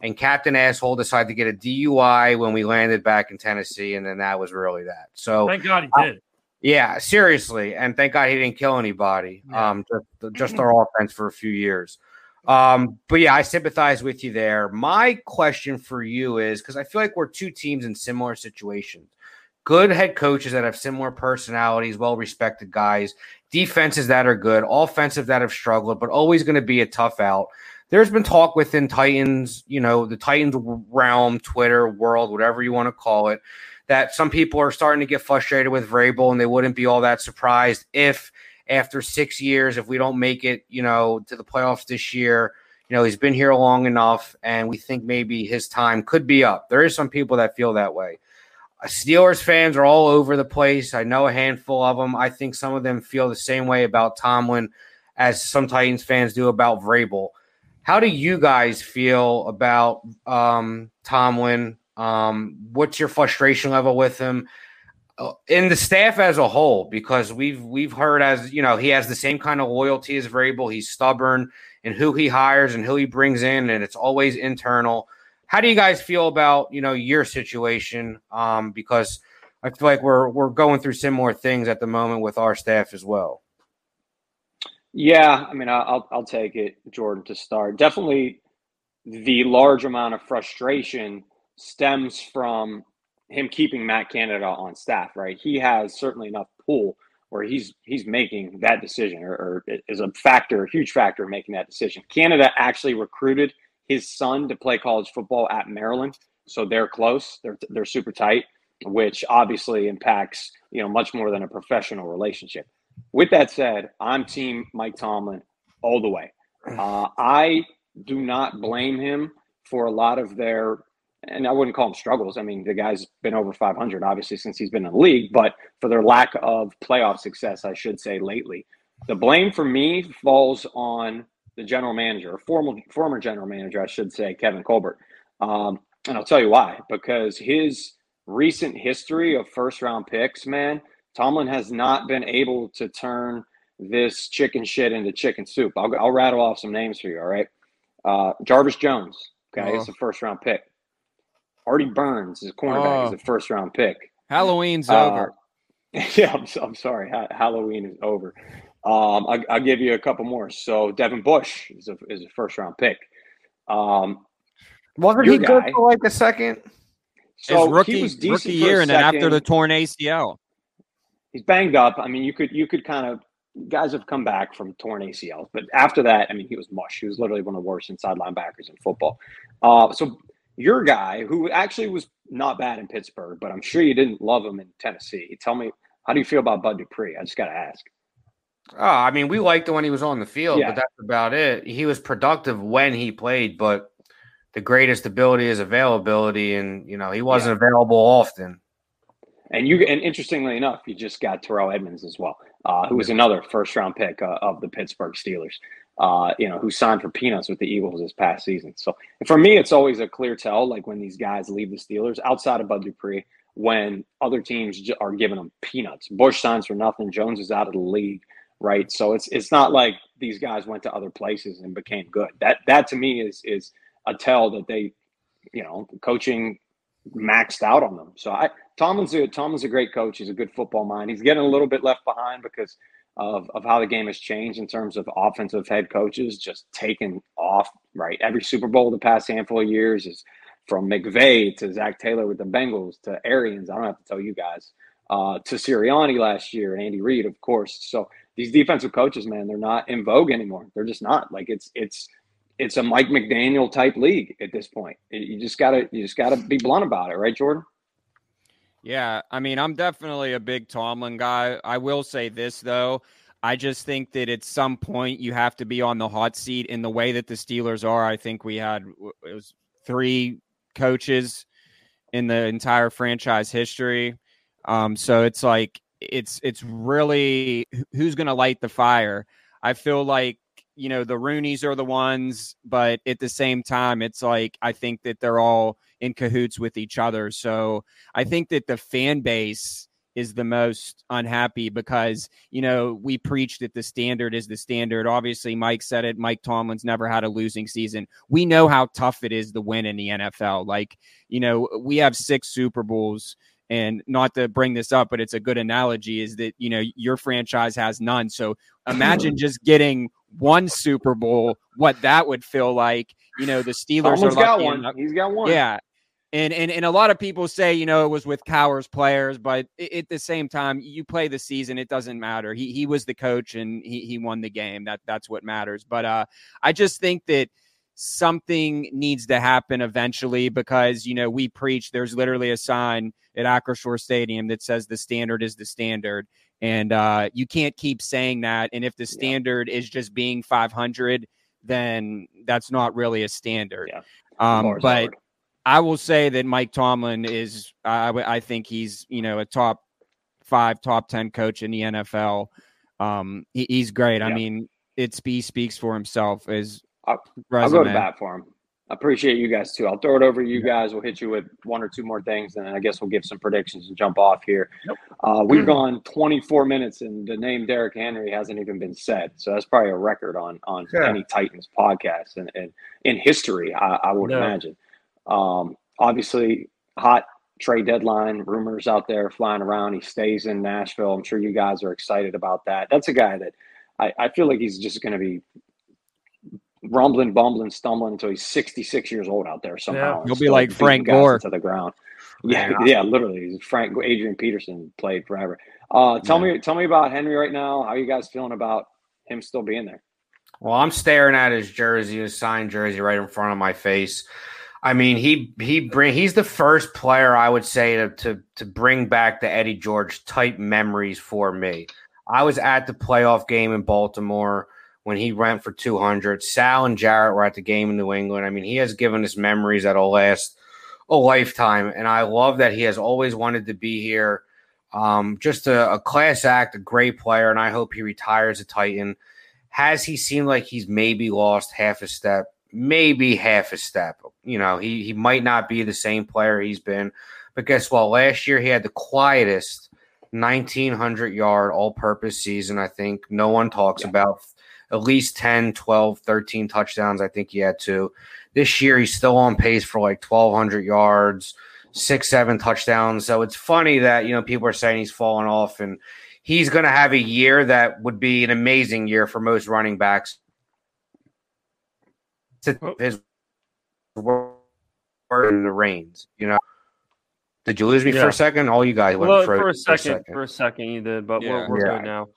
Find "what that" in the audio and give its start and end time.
311.77-312.27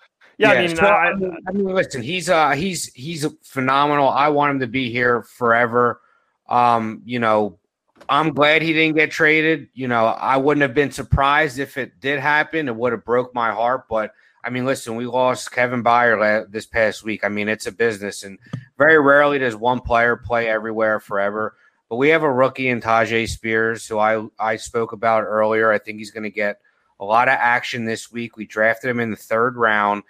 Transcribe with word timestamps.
Yeah, 0.42 0.52
I 0.54 0.66
mean, 0.66 0.76
so, 0.76 0.86
I, 0.86 1.12
I, 1.48 1.52
mean, 1.52 1.66
listen, 1.66 2.02
he's 2.02 2.28
uh, 2.28 2.52
he's 2.52 2.92
he's 2.94 3.24
a 3.24 3.30
phenomenal. 3.44 4.10
I 4.10 4.30
want 4.30 4.52
him 4.52 4.60
to 4.62 4.68
be 4.68 4.92
here 4.92 5.22
forever. 5.22 6.02
Um, 6.50 7.04
you 7.06 7.20
know, 7.20 7.60
I'm 8.10 8.34
glad 8.34 8.64
he 8.64 8.74
didn't 8.74 8.96
get 8.96 9.12
traded. 9.12 9.70
You 9.76 9.88
know, 9.88 10.06
I 10.06 10.38
wouldn't 10.38 10.64
have 10.64 10.74
been 10.74 10.92
surprised 10.92 11.60
if 11.60 11.78
it 11.78 12.00
did 12.00 12.20
happen. 12.20 12.68
It 12.68 12.76
would 12.76 12.92
have 12.92 13.06
broke 13.06 13.36
my 13.36 13.52
heart, 13.52 13.88
but 13.88 14.14
I 14.44 14.50
mean, 14.50 14.66
listen, 14.66 14.96
we 14.96 15.06
lost 15.06 15.52
Kevin 15.52 15.84
Byard 15.84 16.52
this 16.52 16.66
past 16.66 17.04
week. 17.04 17.24
I 17.24 17.30
mean, 17.30 17.48
it's 17.48 17.68
a 17.68 17.72
business, 17.72 18.24
and 18.24 18.40
very 18.80 19.00
rarely 19.00 19.38
does 19.38 19.56
one 19.56 19.82
player 19.82 20.16
play 20.16 20.50
everywhere 20.50 21.00
forever. 21.00 21.56
But 21.88 21.98
we 21.98 22.10
have 22.10 22.24
a 22.24 22.32
rookie 22.32 22.70
in 22.70 22.82
Tyjae 22.82 23.30
Spears, 23.30 23.86
who 23.86 24.00
I 24.00 24.26
I 24.40 24.56
spoke 24.56 24.92
about 24.92 25.24
earlier. 25.24 25.72
I 25.72 25.78
think 25.78 26.00
he's 26.00 26.12
going 26.12 26.24
to 26.24 26.32
get 26.32 26.62
a 27.00 27.06
lot 27.06 27.28
of 27.28 27.36
action 27.38 27.86
this 27.86 28.12
week. 28.12 28.38
We 28.38 28.46
drafted 28.48 28.90
him 28.90 29.00
in 29.00 29.12
the 29.12 29.18
third 29.18 29.56
round. 29.56 30.02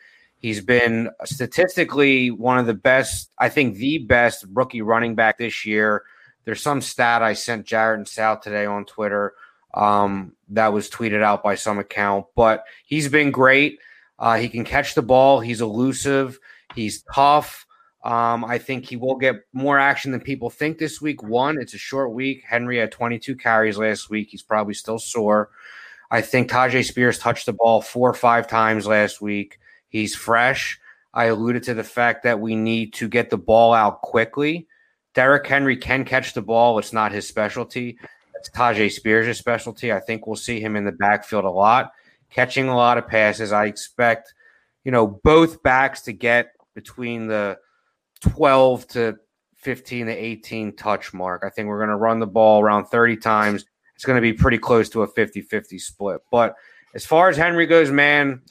He's 0.41 0.59
been 0.59 1.11
statistically 1.23 2.31
one 2.31 2.57
of 2.57 2.65
the 2.65 2.73
best, 2.73 3.29
I 3.37 3.49
think 3.49 3.75
the 3.75 3.99
best 3.99 4.43
rookie 4.51 4.81
running 4.81 5.13
back 5.13 5.37
this 5.37 5.65
year. 5.67 6.03
There's 6.45 6.61
some 6.61 6.81
stat 6.81 7.21
I 7.21 7.33
sent 7.33 7.67
Jarrett 7.67 7.99
and 7.99 8.07
Sal 8.07 8.39
today 8.39 8.65
on 8.65 8.85
Twitter 8.85 9.33
um, 9.75 10.33
that 10.49 10.73
was 10.73 10.89
tweeted 10.89 11.21
out 11.21 11.43
by 11.43 11.53
some 11.53 11.77
account, 11.77 12.25
but 12.35 12.65
he's 12.85 13.07
been 13.07 13.29
great. 13.29 13.77
Uh, 14.17 14.37
he 14.37 14.49
can 14.49 14.63
catch 14.63 14.95
the 14.95 15.03
ball. 15.03 15.39
He's 15.39 15.61
elusive. 15.61 16.39
He's 16.73 17.03
tough. 17.13 17.67
Um, 18.03 18.43
I 18.43 18.57
think 18.57 18.85
he 18.85 18.95
will 18.95 19.15
get 19.15 19.35
more 19.53 19.77
action 19.77 20.11
than 20.11 20.21
people 20.21 20.49
think 20.49 20.79
this 20.79 20.99
week. 20.99 21.21
One, 21.21 21.61
it's 21.61 21.75
a 21.75 21.77
short 21.77 22.13
week. 22.13 22.43
Henry 22.47 22.79
had 22.79 22.91
22 22.91 23.35
carries 23.35 23.77
last 23.77 24.09
week. 24.09 24.29
He's 24.31 24.41
probably 24.41 24.73
still 24.73 24.97
sore. 24.97 25.51
I 26.09 26.21
think 26.21 26.49
Tyjae 26.49 26.83
Spears 26.83 27.19
touched 27.19 27.45
the 27.45 27.53
ball 27.53 27.81
four 27.81 28.09
or 28.09 28.15
five 28.15 28.47
times 28.47 28.87
last 28.87 29.21
week. 29.21 29.59
He's 29.91 30.15
fresh. 30.15 30.79
I 31.13 31.25
alluded 31.25 31.63
to 31.63 31.75
the 31.75 31.83
fact 31.83 32.23
that 32.23 32.39
we 32.39 32.55
need 32.55 32.93
to 32.93 33.07
get 33.07 33.29
the 33.29 33.37
ball 33.37 33.73
out 33.73 34.01
quickly. 34.01 34.67
Derrick 35.13 35.45
Henry 35.45 35.77
can 35.77 36.05
catch 36.05 36.33
the 36.33 36.41
ball. 36.41 36.79
It's 36.79 36.93
not 36.93 37.11
his 37.11 37.27
specialty. 37.27 37.99
It's 38.35 38.49
Tyjae 38.49 38.91
Spears' 38.91 39.37
specialty. 39.37 39.93
I 39.93 39.99
think 39.99 40.25
we'll 40.25 40.35
see 40.35 40.59
him 40.59 40.75
in 40.75 40.85
the 40.85 40.91
backfield 40.93 41.45
a 41.45 41.49
lot 41.49 41.91
catching 42.31 42.69
a 42.69 42.75
lot 42.75 42.97
of 42.97 43.07
passes. 43.07 43.51
I 43.51 43.65
expect, 43.65 44.33
you 44.83 44.91
know, 44.91 45.05
both 45.07 45.61
backs 45.61 46.01
to 46.03 46.13
get 46.13 46.53
between 46.73 47.27
the 47.27 47.57
12 48.21 48.87
to 48.89 49.17
15 49.57 50.07
to 50.07 50.11
18 50.11 50.75
touch 50.75 51.13
mark. 51.13 51.43
I 51.45 51.49
think 51.49 51.67
we're 51.67 51.79
going 51.79 51.89
to 51.89 51.97
run 51.97 52.19
the 52.19 52.27
ball 52.27 52.61
around 52.61 52.85
30 52.85 53.17
times. 53.17 53.65
It's 53.95 54.05
going 54.05 54.17
to 54.17 54.21
be 54.21 54.33
pretty 54.33 54.57
close 54.57 54.89
to 54.89 55.03
a 55.03 55.07
50 55.07 55.41
50 55.41 55.77
split. 55.77 56.21
But 56.31 56.55
as 56.95 57.05
far 57.05 57.29
as 57.29 57.37
Henry 57.37 57.67
goes, 57.67 57.91
man, 57.91 58.41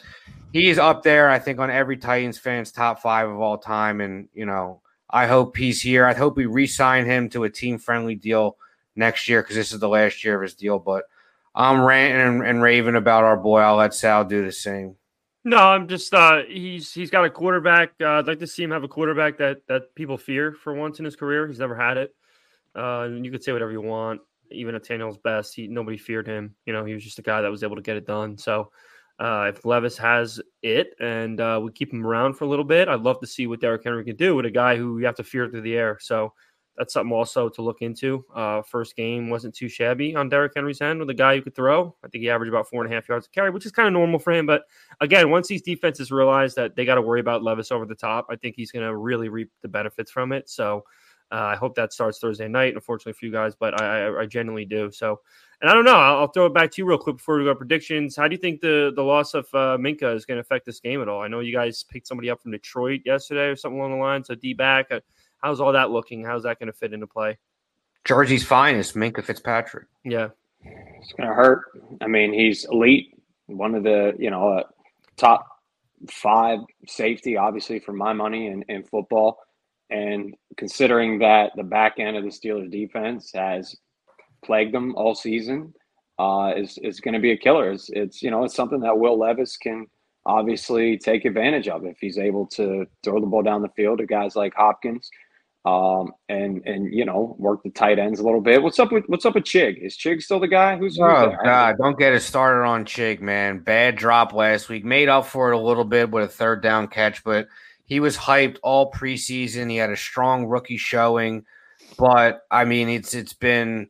he's 0.53 0.79
up 0.79 1.03
there, 1.03 1.29
I 1.29 1.39
think, 1.39 1.59
on 1.59 1.71
every 1.71 1.97
Titans 1.97 2.39
fan's 2.39 2.73
top 2.73 3.01
five 3.01 3.29
of 3.29 3.41
all 3.41 3.59
time. 3.59 4.01
And, 4.01 4.29
you 4.33 4.47
know, 4.47 4.81
I 5.09 5.27
hope 5.27 5.57
he's 5.57 5.81
here. 5.81 6.07
I 6.07 6.15
hope 6.15 6.37
we 6.37 6.47
re 6.47 6.67
sign 6.67 7.07
him 7.07 7.29
to 7.31 7.45
a 7.45 7.51
team 7.51 7.79
friendly 7.79 8.15
deal 8.15 8.57
next 8.97 9.29
year 9.29 9.43
because 9.43 9.57
this 9.57 9.73
is 9.73 9.81
the 9.81 9.89
last 9.89 10.25
year 10.25 10.37
of 10.37 10.43
his 10.43 10.55
deal. 10.55 10.79
But 10.79 11.05
I'm 11.55 11.83
ranting 11.83 12.21
and, 12.21 12.47
and 12.47 12.63
raving 12.63 12.97
about 12.97 13.25
our 13.25 13.37
boy. 13.37 13.61
I'll 13.61 13.77
let 13.77 13.95
Sal 13.95 14.25
do 14.25 14.45
the 14.45 14.53
same. 14.53 14.97
No, 15.43 15.57
I'm 15.57 15.89
just 15.89 16.13
uh 16.13 16.43
he's 16.47 16.93
he's 16.93 17.11
got 17.11 17.25
a 17.25 17.31
quarterback. 17.31 17.93
Uh, 18.01 18.19
I'd 18.19 18.27
like 18.27 18.41
to 18.41 18.47
see 18.47 18.63
him 18.63 18.71
have 18.73 18.85
a 18.85 18.89
quarterback 18.89 19.39
that 19.39 19.67
that 19.69 19.95
people 19.95 20.19
fear 20.19 20.53
for 20.53 20.75
once 20.75 20.99
in 20.99 21.05
his 21.05 21.17
career. 21.17 21.49
He's 21.49 21.59
never 21.59 21.75
had 21.75 21.97
it. 21.97 22.15
Uh, 22.77 23.03
and 23.03 23.25
you 23.25 23.33
could 23.33 23.43
say 23.43 23.53
whatever 23.53 23.73
you 23.73 23.81
want. 23.81 24.21
Even 24.53 24.75
at 24.75 24.85
Tannehill's 24.85 25.17
best, 25.17 25.55
he 25.55 25.67
nobody 25.67 25.97
feared 25.97 26.27
him. 26.27 26.55
You 26.67 26.75
know, 26.75 26.85
he 26.85 26.93
was 26.93 27.03
just 27.03 27.19
a 27.19 27.23
guy 27.23 27.41
that 27.41 27.51
was 27.51 27.63
able 27.63 27.77
to 27.77 27.83
get 27.83 27.97
it 27.97 28.07
done. 28.07 28.37
So 28.37 28.71
uh, 29.21 29.53
if 29.55 29.65
Levis 29.67 29.99
has 29.99 30.41
it 30.63 30.95
and 30.99 31.41
uh, 31.41 31.61
we 31.63 31.71
keep 31.71 31.93
him 31.93 32.07
around 32.07 32.35
for 32.35 32.45
a 32.45 32.49
little 32.49 32.65
bit, 32.65 32.89
I'd 32.89 33.03
love 33.03 33.21
to 33.21 33.27
see 33.27 33.47
what 33.47 33.61
Derrick 33.61 33.85
Henry 33.85 34.03
can 34.03 34.17
do 34.17 34.35
with 34.35 34.47
a 34.47 34.51
guy 34.51 34.77
who 34.77 34.99
you 34.99 35.05
have 35.05 35.17
to 35.17 35.25
fear 35.25 35.49
through 35.49 35.61
the 35.61 35.77
air. 35.77 35.99
So 36.01 36.33
that's 36.79 36.95
something 36.95 37.13
also 37.13 37.51
to 37.51 37.61
look 37.61 37.83
into. 37.83 38.25
Uh, 38.35 38.63
first 38.63 38.97
game 38.97 39.29
wasn't 39.29 39.55
too 39.55 39.69
shabby 39.69 40.17
on 40.17 40.31
Derrick 40.31 40.53
Henry's 40.57 40.81
end 40.81 41.01
with 41.01 41.11
a 41.11 41.15
guy 41.15 41.37
who 41.37 41.43
could 41.43 41.55
throw. 41.55 41.95
I 42.03 42.09
think 42.09 42.23
he 42.23 42.31
averaged 42.31 42.49
about 42.49 42.67
four 42.69 42.83
and 42.83 42.91
a 42.91 42.95
half 42.95 43.11
yards 43.11 43.27
a 43.27 43.29
carry, 43.29 43.51
which 43.51 43.67
is 43.67 43.73
kind 43.73 43.87
of 43.87 43.93
normal 43.93 44.19
for 44.19 44.33
him. 44.33 44.47
But 44.47 44.63
again, 45.03 45.29
once 45.29 45.49
these 45.49 45.61
defenses 45.61 46.11
realize 46.11 46.55
that 46.55 46.75
they 46.75 46.87
got 46.87 46.95
to 46.95 47.03
worry 47.03 47.21
about 47.21 47.43
Levis 47.43 47.71
over 47.71 47.85
the 47.85 47.95
top, 47.95 48.27
I 48.31 48.37
think 48.37 48.57
he's 48.57 48.73
going 48.73 48.87
to 48.87 48.97
really 48.97 49.29
reap 49.29 49.51
the 49.61 49.69
benefits 49.69 50.11
from 50.11 50.33
it. 50.33 50.49
So 50.49 50.85
uh, 51.33 51.37
I 51.37 51.57
hope 51.57 51.75
that 51.77 51.93
starts 51.93 52.19
Thursday 52.19 52.49
night. 52.49 52.75
Unfortunately 52.75 53.13
for 53.13 53.27
you 53.27 53.33
guys, 53.33 53.55
but 53.55 53.81
I, 53.81 54.07
I, 54.07 54.23
I 54.23 54.27
genuinely 54.27 54.65
do. 54.65 54.91
So, 54.91 55.21
and 55.61 55.71
I 55.71 55.75
don't 55.75 55.85
know. 55.85 55.97
I'll, 55.97 56.19
I'll, 56.19 56.29
throw 56.29 56.47
it 56.47 56.55
back 56.55 56.71
to 56.73 56.83
you 56.83 56.87
real 56.87 56.99
quick 56.99 57.17
before 57.17 57.39
we 57.39 57.45
go 57.45 57.55
predictions. 57.55 58.17
How 58.17 58.27
do 58.27 58.35
you 58.35 58.41
think 58.41 58.61
the 58.61 58.93
the 58.95 59.03
loss 59.03 59.35
of 59.35 59.47
uh, 59.55 59.77
Minkah 59.79 60.15
is 60.15 60.25
going 60.25 60.37
to 60.37 60.41
affect 60.41 60.67
this 60.67 60.81
game 60.81 61.01
at 61.03 61.09
all? 61.09 61.23
I 61.23 61.29
know 61.29 61.41
you 61.41 61.53
guys 61.53 61.85
picked 61.85 62.09
somebody 62.09 62.31
up 62.31 62.43
from 62.43 62.51
Detroit 62.51 63.03
yesterday 63.05 63.47
or 63.47 63.57
something 63.57 63.79
along 63.79 63.93
the 63.93 63.99
lines. 63.99 64.27
So 64.27 64.35
D 64.35 64.55
back. 64.55 64.91
Uh, 64.91 65.01
how's 65.39 65.61
all 65.61 65.73
that 65.73 65.91
looking? 65.91 66.25
How's 66.25 66.43
that 66.43 66.59
going 66.59 66.67
to 66.67 66.73
fit 66.73 66.93
into 66.93 67.07
play? 67.07 67.39
Jersey's 68.05 68.45
finest, 68.45 68.97
Minkah 68.97 69.25
Fitzpatrick. 69.25 69.87
Yeah, 70.05 70.29
it's 70.65 71.13
going 71.13 71.29
to 71.29 71.35
hurt. 71.35 71.65
I 72.01 72.07
mean, 72.07 72.33
he's 72.33 72.65
elite, 72.71 73.15
one 73.47 73.75
of 73.75 73.85
the 73.85 74.15
you 74.19 74.31
know 74.31 74.49
uh, 74.49 74.63
top 75.17 75.47
five 76.11 76.61
safety, 76.87 77.37
obviously 77.37 77.79
for 77.79 77.93
my 77.93 78.13
money 78.13 78.47
in, 78.47 78.63
in 78.69 78.83
football. 78.83 79.39
And 79.91 80.35
considering 80.57 81.19
that 81.19 81.53
the 81.57 81.63
back 81.63 81.99
end 81.99 82.17
of 82.17 82.25
the 82.25 82.31
Steelers 82.31 82.71
defense 82.71 83.31
has 83.35 83.77
plagued 84.45 84.75
them 84.75 84.95
all 84.95 85.15
season, 85.15 85.75
uh, 86.19 86.53
is 86.57 86.79
is 86.83 87.01
going 87.01 87.15
to 87.15 87.21
be 87.21 87.33
a 87.33 87.37
killer. 87.37 87.71
It's, 87.73 87.89
it's 87.91 88.23
you 88.23 88.31
know 88.31 88.45
it's 88.45 88.55
something 88.55 88.81
that 88.81 88.99
Will 88.99 89.19
Levis 89.19 89.57
can 89.57 89.87
obviously 90.27 90.99
take 90.99 91.25
advantage 91.25 91.67
of 91.67 91.85
if 91.87 91.97
he's 91.99 92.19
able 92.19 92.47
to 92.47 92.87
throw 93.03 93.21
the 93.21 93.27
ball 93.27 93.43
down 93.43 93.63
the 93.63 93.69
field 93.71 93.99
to 93.99 94.07
guys 94.07 94.37
like 94.37 94.55
Hopkins 94.55 95.11
um, 95.65 96.13
and 96.29 96.67
and 96.67 96.93
you 96.93 97.05
know 97.05 97.37
work 97.39 97.63
the 97.63 97.71
tight 97.71 97.99
ends 97.99 98.19
a 98.19 98.23
little 98.23 98.41
bit. 98.41 98.63
What's 98.63 98.79
up 98.79 98.93
with 98.93 99.05
what's 99.09 99.27
up 99.27 99.35
with 99.35 99.45
Chig? 99.45 99.85
Is 99.85 99.97
Chig 99.97 100.23
still 100.23 100.41
the 100.41 100.49
guy? 100.49 100.77
Who's, 100.77 100.97
who's 100.97 101.05
oh 101.05 101.29
there? 101.29 101.41
god, 101.45 101.77
don't 101.79 101.99
get 101.99 102.15
it 102.15 102.21
started 102.21 102.67
on 102.67 102.85
Chig, 102.85 103.21
man. 103.21 103.59
Bad 103.59 103.97
drop 103.97 104.33
last 104.33 104.69
week. 104.69 104.85
Made 104.85 105.09
up 105.09 105.27
for 105.27 105.53
it 105.53 105.57
a 105.57 105.61
little 105.61 105.85
bit 105.85 106.11
with 106.11 106.25
a 106.25 106.29
third 106.29 106.63
down 106.63 106.89
catch, 106.89 107.23
but 107.25 107.49
he 107.91 107.99
was 107.99 108.17
hyped 108.17 108.59
all 108.63 108.93
preseason. 108.93 109.69
He 109.69 109.77
had 109.77 109.91
a 109.91 109.97
strong 109.97 110.47
rookie 110.47 110.77
showing, 110.77 111.45
but 111.99 112.43
I 112.49 112.65
mean 112.65 112.89
it's 112.89 113.15
it's 113.15 113.33
been 113.33 113.89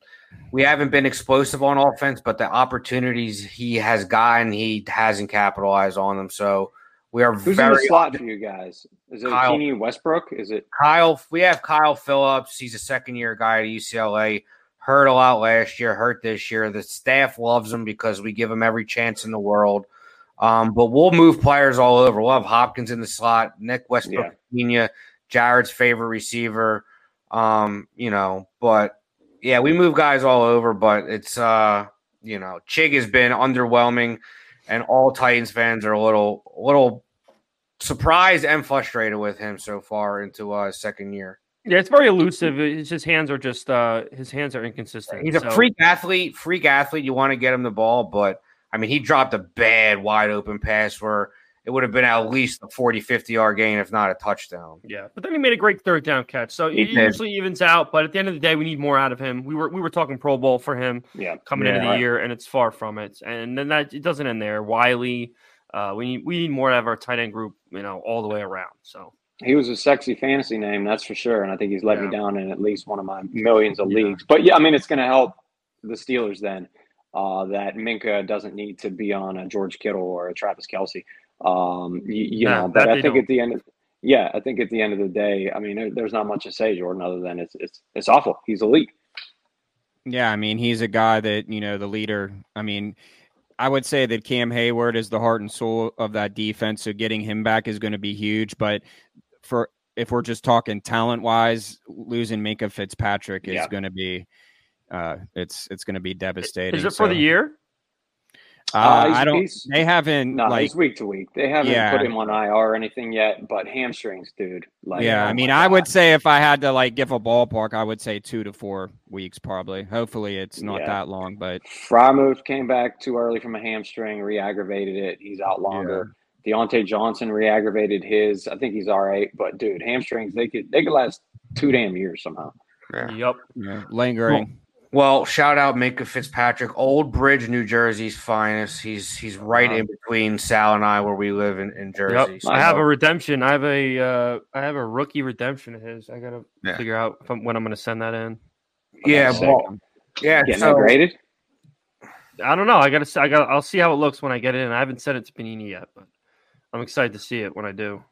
we 0.52 0.62
haven't 0.62 0.90
been 0.90 1.04
explosive 1.04 1.62
on 1.62 1.76
offense, 1.76 2.22
but 2.24 2.38
the 2.38 2.50
opportunities 2.50 3.44
he 3.44 3.76
has 3.76 4.06
gotten, 4.06 4.52
he 4.52 4.84
hasn't 4.88 5.28
capitalized 5.28 5.98
on 5.98 6.16
them. 6.16 6.30
So 6.30 6.72
we 7.12 7.22
are 7.22 7.34
Who's 7.34 7.56
very 7.56 7.74
in 7.74 7.74
the 7.74 7.86
slot 7.88 8.16
for 8.16 8.24
you 8.24 8.38
guys? 8.38 8.86
Is 9.10 9.22
it 9.22 9.28
Kyle. 9.28 9.52
Keeney 9.52 9.74
Westbrook? 9.74 10.32
Is 10.32 10.50
it 10.50 10.66
Kyle. 10.70 11.20
We 11.30 11.42
have 11.42 11.60
Kyle 11.60 11.94
Phillips. 11.94 12.56
He's 12.56 12.74
a 12.74 12.78
second 12.78 13.16
year 13.16 13.34
guy 13.34 13.60
at 13.60 13.66
UCLA. 13.66 14.44
Hurt 14.78 15.08
a 15.08 15.12
lot 15.12 15.40
last 15.40 15.78
year, 15.78 15.94
hurt 15.94 16.22
this 16.22 16.50
year. 16.50 16.70
The 16.70 16.82
staff 16.82 17.38
loves 17.38 17.70
him 17.70 17.84
because 17.84 18.22
we 18.22 18.32
give 18.32 18.50
him 18.50 18.62
every 18.62 18.86
chance 18.86 19.26
in 19.26 19.30
the 19.30 19.38
world. 19.38 19.84
Um, 20.40 20.72
but 20.72 20.87
we'll 20.87 21.11
move 21.12 21.40
players 21.40 21.79
all 21.79 21.98
over. 21.98 22.20
We'll 22.20 22.33
have 22.33 22.46
Hopkins 22.46 22.90
in 22.90 23.00
the 23.00 23.07
slot, 23.07 23.61
Nick 23.61 23.85
Westbrook, 23.90 24.35
Pena, 24.53 24.88
Jared's 25.29 25.70
favorite 25.70 26.09
receiver. 26.09 26.85
Um, 27.31 27.87
you 27.94 28.11
know, 28.11 28.48
but 28.61 28.96
yeah, 29.42 29.61
we 29.61 29.72
move 29.72 29.94
guys 29.94 30.24
all 30.24 30.42
over, 30.42 30.72
but 30.74 31.05
it's 31.11 31.37
uh, 31.38 31.87
you 32.22 32.38
know, 32.38 32.59
Chig 32.68 32.94
has 32.94 33.07
been 33.07 33.33
underwhelming, 33.33 34.18
and 34.66 34.83
all 34.85 35.12
Titans 35.12 35.50
fans 35.50 35.85
are 35.85 35.92
a 35.92 36.03
little, 36.03 36.42
a 36.57 36.61
little 36.61 37.05
surprised 37.79 38.44
and 38.44 38.64
frustrated 38.64 39.18
with 39.18 39.38
him 39.38 39.59
so 39.59 39.81
far 39.81 40.22
into 40.22 40.53
uh, 40.53 40.66
his 40.66 40.81
second 40.81 41.12
year. 41.12 41.38
Yeah, 41.64 41.79
it's 41.79 41.90
very 41.90 42.09
elusive. 42.09 42.59
It's 42.59 42.88
his 42.88 43.05
hands 43.05 43.31
are 43.31 43.37
just 43.38 43.68
uh 43.68 44.05
his 44.12 44.31
hands 44.31 44.57
are 44.57 44.64
inconsistent. 44.64 45.22
He's 45.24 45.35
a 45.35 45.40
So- 45.40 45.50
freak 45.50 45.74
athlete, 45.79 46.35
freak 46.35 46.64
athlete. 46.64 47.05
You 47.05 47.12
want 47.12 47.33
to 47.33 47.37
get 47.37 47.53
him 47.53 47.62
the 47.62 47.70
ball, 47.70 48.05
but 48.05 48.40
I 48.72 48.78
mean, 48.78 48.90
he 48.90 48.98
dropped 48.98 49.35
a 49.35 49.38
bad 49.38 49.98
wide 50.02 50.30
open 50.30 50.59
pass 50.59 51.00
where 51.00 51.30
it 51.66 51.70
would 51.70 51.83
have 51.83 51.92
been 51.92 52.04
at 52.04 52.30
least 52.30 52.62
a 52.62 52.68
40, 52.68 53.00
50 53.00 53.33
yard 53.33 53.56
gain, 53.56 53.78
if 53.78 53.92
not 53.92 54.11
a 54.11 54.14
touchdown. 54.14 54.80
Yeah, 54.85 55.09
but 55.14 55.22
then 55.22 55.33
he 55.33 55.38
made 55.38 55.52
a 55.52 55.56
great 55.56 55.83
third 55.83 56.04
down 56.04 56.24
catch. 56.24 56.52
So 56.52 56.68
He 56.70 56.83
it 56.83 56.85
did. 56.87 56.94
usually 56.96 57.30
evens 57.33 57.61
out. 57.61 57.92
But 57.92 58.04
at 58.04 58.12
the 58.12 58.18
end 58.18 58.28
of 58.28 58.35
the 58.35 58.40
day, 58.40 58.56
we 58.56 58.64
need 58.64 58.78
more 58.78 58.98
out 58.98 59.12
of 59.12 59.18
him. 59.18 59.44
We 59.44 59.54
were 59.54 59.68
we 59.68 59.80
were 59.80 59.90
talking 59.90 60.16
Pro 60.18 60.38
Bowl 60.38 60.59
for 60.59 60.74
him 60.76 61.02
yeah? 61.14 61.37
coming 61.44 61.68
Yeah. 61.68 61.76
into 61.76 61.88
the 61.88 61.98
year, 61.98 62.18
and 62.18 62.33
it's 62.33 62.46
far 62.46 62.70
from 62.70 62.98
it. 62.98 63.20
And 63.24 63.59
then 63.59 63.68
that 63.68 63.92
it 63.92 64.02
doesn't 64.02 64.26
end 64.26 64.40
there. 64.40 64.62
Wiley, 64.62 65.33
uh, 65.74 65.92
we 65.96 66.06
need 66.06 66.22
we 66.24 66.38
need 66.38 66.50
more 66.50 66.70
out 66.72 66.78
of 66.78 66.87
our 66.87 66.96
tight 66.96 67.18
end 67.18 67.33
group. 67.33 67.54
You 67.70 67.83
know, 67.83 67.98
all 68.06 68.22
the 68.22 68.28
way 68.28 68.40
around. 68.40 68.70
So 68.83 69.12
He 69.44 69.54
was 69.54 69.68
a 69.68 69.76
sexy 69.76 70.14
fantasy 70.14 70.56
name, 70.59 70.85
that's 70.85 71.04
for 71.04 71.14
sure. 71.14 71.42
And 71.42 71.52
I 71.52 71.56
think 71.56 71.72
he's 71.72 71.83
let 71.85 72.00
me 72.00 72.11
down 72.11 72.37
in 72.38 72.50
at 72.50 72.61
least 72.61 72.87
one 72.87 72.98
of 72.98 73.04
my 73.04 73.22
millions 73.33 73.78
of 73.80 73.90
Yeah. 73.90 74.04
leagues. 74.04 74.24
But 74.24 74.44
yeah, 74.44 74.56
I 74.56 74.59
mean, 74.61 74.74
it's 74.74 74.87
going 74.87 74.98
to 74.98 75.06
help 75.06 75.33
the 75.83 75.94
Steelers 75.94 76.40
then 76.40 76.68
uh, 77.14 77.46
that 77.46 77.75
Minkah 77.75 78.27
doesn't 78.27 78.55
need 78.55 78.79
to 78.81 78.90
be 78.90 79.12
on 79.12 79.37
a 79.37 79.46
George 79.46 79.79
Kittle 79.79 80.03
or 80.03 80.29
a 80.29 80.35
Travis 80.35 80.66
Kelce. 80.73 81.05
Um, 81.44 82.03
you, 82.07 82.25
you 82.25 82.49
Yeah, 82.49 82.61
know, 82.62 82.68
but 82.68 82.88
I 82.88 82.92
think 82.94 83.05
don't. 83.05 83.18
at 83.18 83.27
the 83.27 83.40
end 83.40 83.55
of 83.55 83.62
yeah, 84.03 84.31
I 84.33 84.40
think 84.40 84.61
at 84.61 84.70
the 84.70 84.81
end 84.81 84.94
of 84.94 84.99
the 84.99 85.09
day, 85.09 85.51
I 85.55 85.59
mean, 85.59 85.77
there, 85.77 85.90
there's 85.94 86.12
not 86.12 86.27
much 86.27 86.44
to 86.44 86.53
say, 86.53 86.79
Jordan, 86.79 87.03
other 87.03 87.20
than 87.20 87.38
it's 87.38 87.55
it's 87.61 87.83
it's 87.94 88.09
awful. 88.09 88.38
He's 88.46 88.62
elite. 88.62 88.88
Yeah, 90.07 90.31
I 90.31 90.37
mean, 90.37 90.57
he's 90.57 90.81
a 90.81 90.88
guy 90.88 91.20
that, 91.20 91.49
you 91.53 91.61
know, 91.61 91.77
the 91.77 91.87
leader. 91.87 92.33
I 92.57 92.62
mean, 92.62 92.96
I 93.59 93.68
would 93.68 93.85
say 93.85 94.07
that 94.07 94.25
Cam 94.25 94.51
Heyward 94.51 94.96
is 94.96 95.11
the 95.11 95.20
heart 95.20 95.42
and 95.42 95.51
soul 95.51 95.92
of 95.99 96.14
that 96.14 96.35
defense. 96.35 96.83
So 96.83 96.92
getting 96.94 97.20
him 97.20 97.42
back 97.42 97.68
is 97.68 97.79
going 97.79 97.92
to 97.92 97.99
be 97.99 98.14
huge. 98.14 98.57
But 98.57 98.83
for 99.42 99.68
if 99.96 100.11
we're 100.11 100.23
just 100.23 100.42
talking 100.42 100.81
talent 100.81 101.23
wise, 101.23 101.79
losing 101.87 102.40
Minkah 102.40 102.73
Fitzpatrick 102.73 103.46
is 103.46 103.57
Yeah. 103.57 103.66
going 103.66 103.83
to 103.83 103.90
be 103.90 104.27
uh 104.90 105.16
it's 105.35 105.68
it's 105.70 105.85
going 105.85 105.94
to 105.94 106.00
be 106.00 106.14
devastating. 106.14 106.79
is 106.79 106.85
it 106.85 106.92
for 106.94 107.09
the 107.09 107.14
year? 107.14 107.53
Uh, 108.72 108.76
Uh, 108.79 109.12
I 109.14 109.24
don't 109.24 109.50
they 109.72 109.85
haven't 109.85 110.37
No, 110.37 110.46
like 110.46 110.62
he's 110.62 110.76
week 110.76 110.94
to 110.96 111.07
week. 111.07 111.29
They 111.35 111.48
haven't 111.48 111.72
Yeah. 111.72 111.90
put 111.90 112.07
him 112.07 112.16
on 112.16 112.29
IR 112.31 112.53
or 112.55 112.74
anything 112.76 113.12
yet, 113.12 113.48
but 113.48 113.66
hamstrings, 113.66 114.33
dude. 114.38 114.64
Like, 114.85 115.03
yeah, 115.03 115.22
oh 115.22 115.24
I 115.24 115.29
my 115.29 115.33
mean, 115.33 115.50
I 115.50 115.66
would 115.66 115.88
say 115.88 116.12
if 116.12 116.24
I 116.24 116.38
had 116.38 116.61
to 116.61 116.70
like 116.70 116.94
give 116.94 117.11
a 117.11 117.18
ballpark, 117.18 117.74
I 117.74 117.83
would 117.83 118.00
say 118.00 118.20
two 118.20 118.44
to 118.44 118.53
four 118.53 118.90
weeks 119.09 119.40
probably. 119.40 119.83
Hopefully, 119.83 120.38
it's 120.38 120.62
not 120.62 120.81
Yeah. 120.83 120.87
that 120.87 121.09
long, 121.09 121.35
but 121.37 121.62
Freiermuth 121.64 122.44
came 122.44 122.68
back 122.68 123.00
too 123.00 123.16
early 123.16 123.40
from 123.40 123.57
a 123.57 123.61
hamstring, 123.61 124.20
re-aggravated 124.22 124.94
it. 124.96 125.18
He's 125.20 125.40
out 125.40 125.61
longer. 125.61 126.12
Diontae 126.46 126.87
Johnson 126.87 127.31
re-aggravated 127.33 128.05
his. 128.05 128.46
I 128.46 128.57
think 128.57 128.72
he's 128.74 128.88
all 128.88 129.00
right, 129.03 129.31
but 129.37 129.59
dude, 129.59 129.83
hamstrings 129.83 130.33
they 130.33 130.46
could 130.46 130.70
they 130.70 130.85
could 130.85 130.92
last 130.92 131.20
two 131.57 131.72
damn 131.72 131.96
years 131.96 132.22
somehow. 132.22 132.53
Yeah. 132.94 133.11
Yep. 133.12 133.37
you 133.57 133.64
know, 133.64 133.85
lingering. 133.90 134.59
Well, 134.92 135.24
shout 135.24 135.57
out 135.57 135.76
Minkah 135.76 136.05
Fitzpatrick, 136.07 136.76
Old 136.76 137.12
Bridge, 137.12 137.48
New 137.48 137.64
Jersey's 137.64 138.18
finest. 138.18 138.83
He's 138.83 139.16
he's 139.16 139.37
right 139.37 139.70
Wow. 139.70 139.76
in 139.76 139.87
between 139.87 140.37
Sal 140.38 140.74
and 140.74 140.85
I, 140.85 141.00
where 141.00 141.14
we 141.14 141.31
live 141.31 141.61
in, 141.61 141.72
in 141.79 141.92
Jersey. 141.92 142.33
Yep. 142.33 142.42
So- 142.42 142.50
I 142.50 142.59
have 142.59 142.76
a 142.76 142.85
redemption. 142.85 143.42
I 143.44 143.53
have 143.53 143.62
a 143.62 143.98
uh, 144.00 144.38
I 144.53 144.61
have 144.62 144.74
a 144.74 144.85
rookie 144.85 145.22
redemption 145.22 145.76
of 145.76 145.83
his. 145.83 146.11
I 146.11 146.18
gotta 146.18 146.44
Yeah. 146.64 146.76
figure 146.76 146.96
out 146.96 147.18
if 147.22 147.31
I'm, 147.31 147.44
when 147.44 147.55
I'm 147.55 147.62
gonna 147.62 147.76
send 147.76 148.03
that 148.03 148.14
in. 148.14 148.38
yeah, 149.07 149.31
well, 149.40 149.79
yeah. 150.20 150.42
Getting 150.42 150.61
So, 150.61 150.74
graded. 150.74 151.16
I 152.44 152.57
don't 152.57 152.66
know. 152.66 152.79
I 152.79 152.90
gotta. 152.90 153.20
I 153.20 153.29
got. 153.29 153.48
I'll 153.48 153.62
see 153.62 153.79
how 153.79 153.92
it 153.92 153.96
looks 153.96 154.20
when 154.22 154.33
I 154.33 154.40
get 154.40 154.57
it 154.57 154.62
in. 154.62 154.72
I 154.72 154.81
haven't 154.81 155.00
sent 155.03 155.16
it 155.18 155.24
to 155.26 155.33
Panini 155.33 155.70
yet, 155.70 155.88
but 155.94 156.07
I'm 156.72 156.81
excited 156.81 157.12
to 157.12 157.18
see 157.20 157.42
it 157.42 157.55
when 157.55 157.64
I 157.64 157.70
do. 157.72 158.03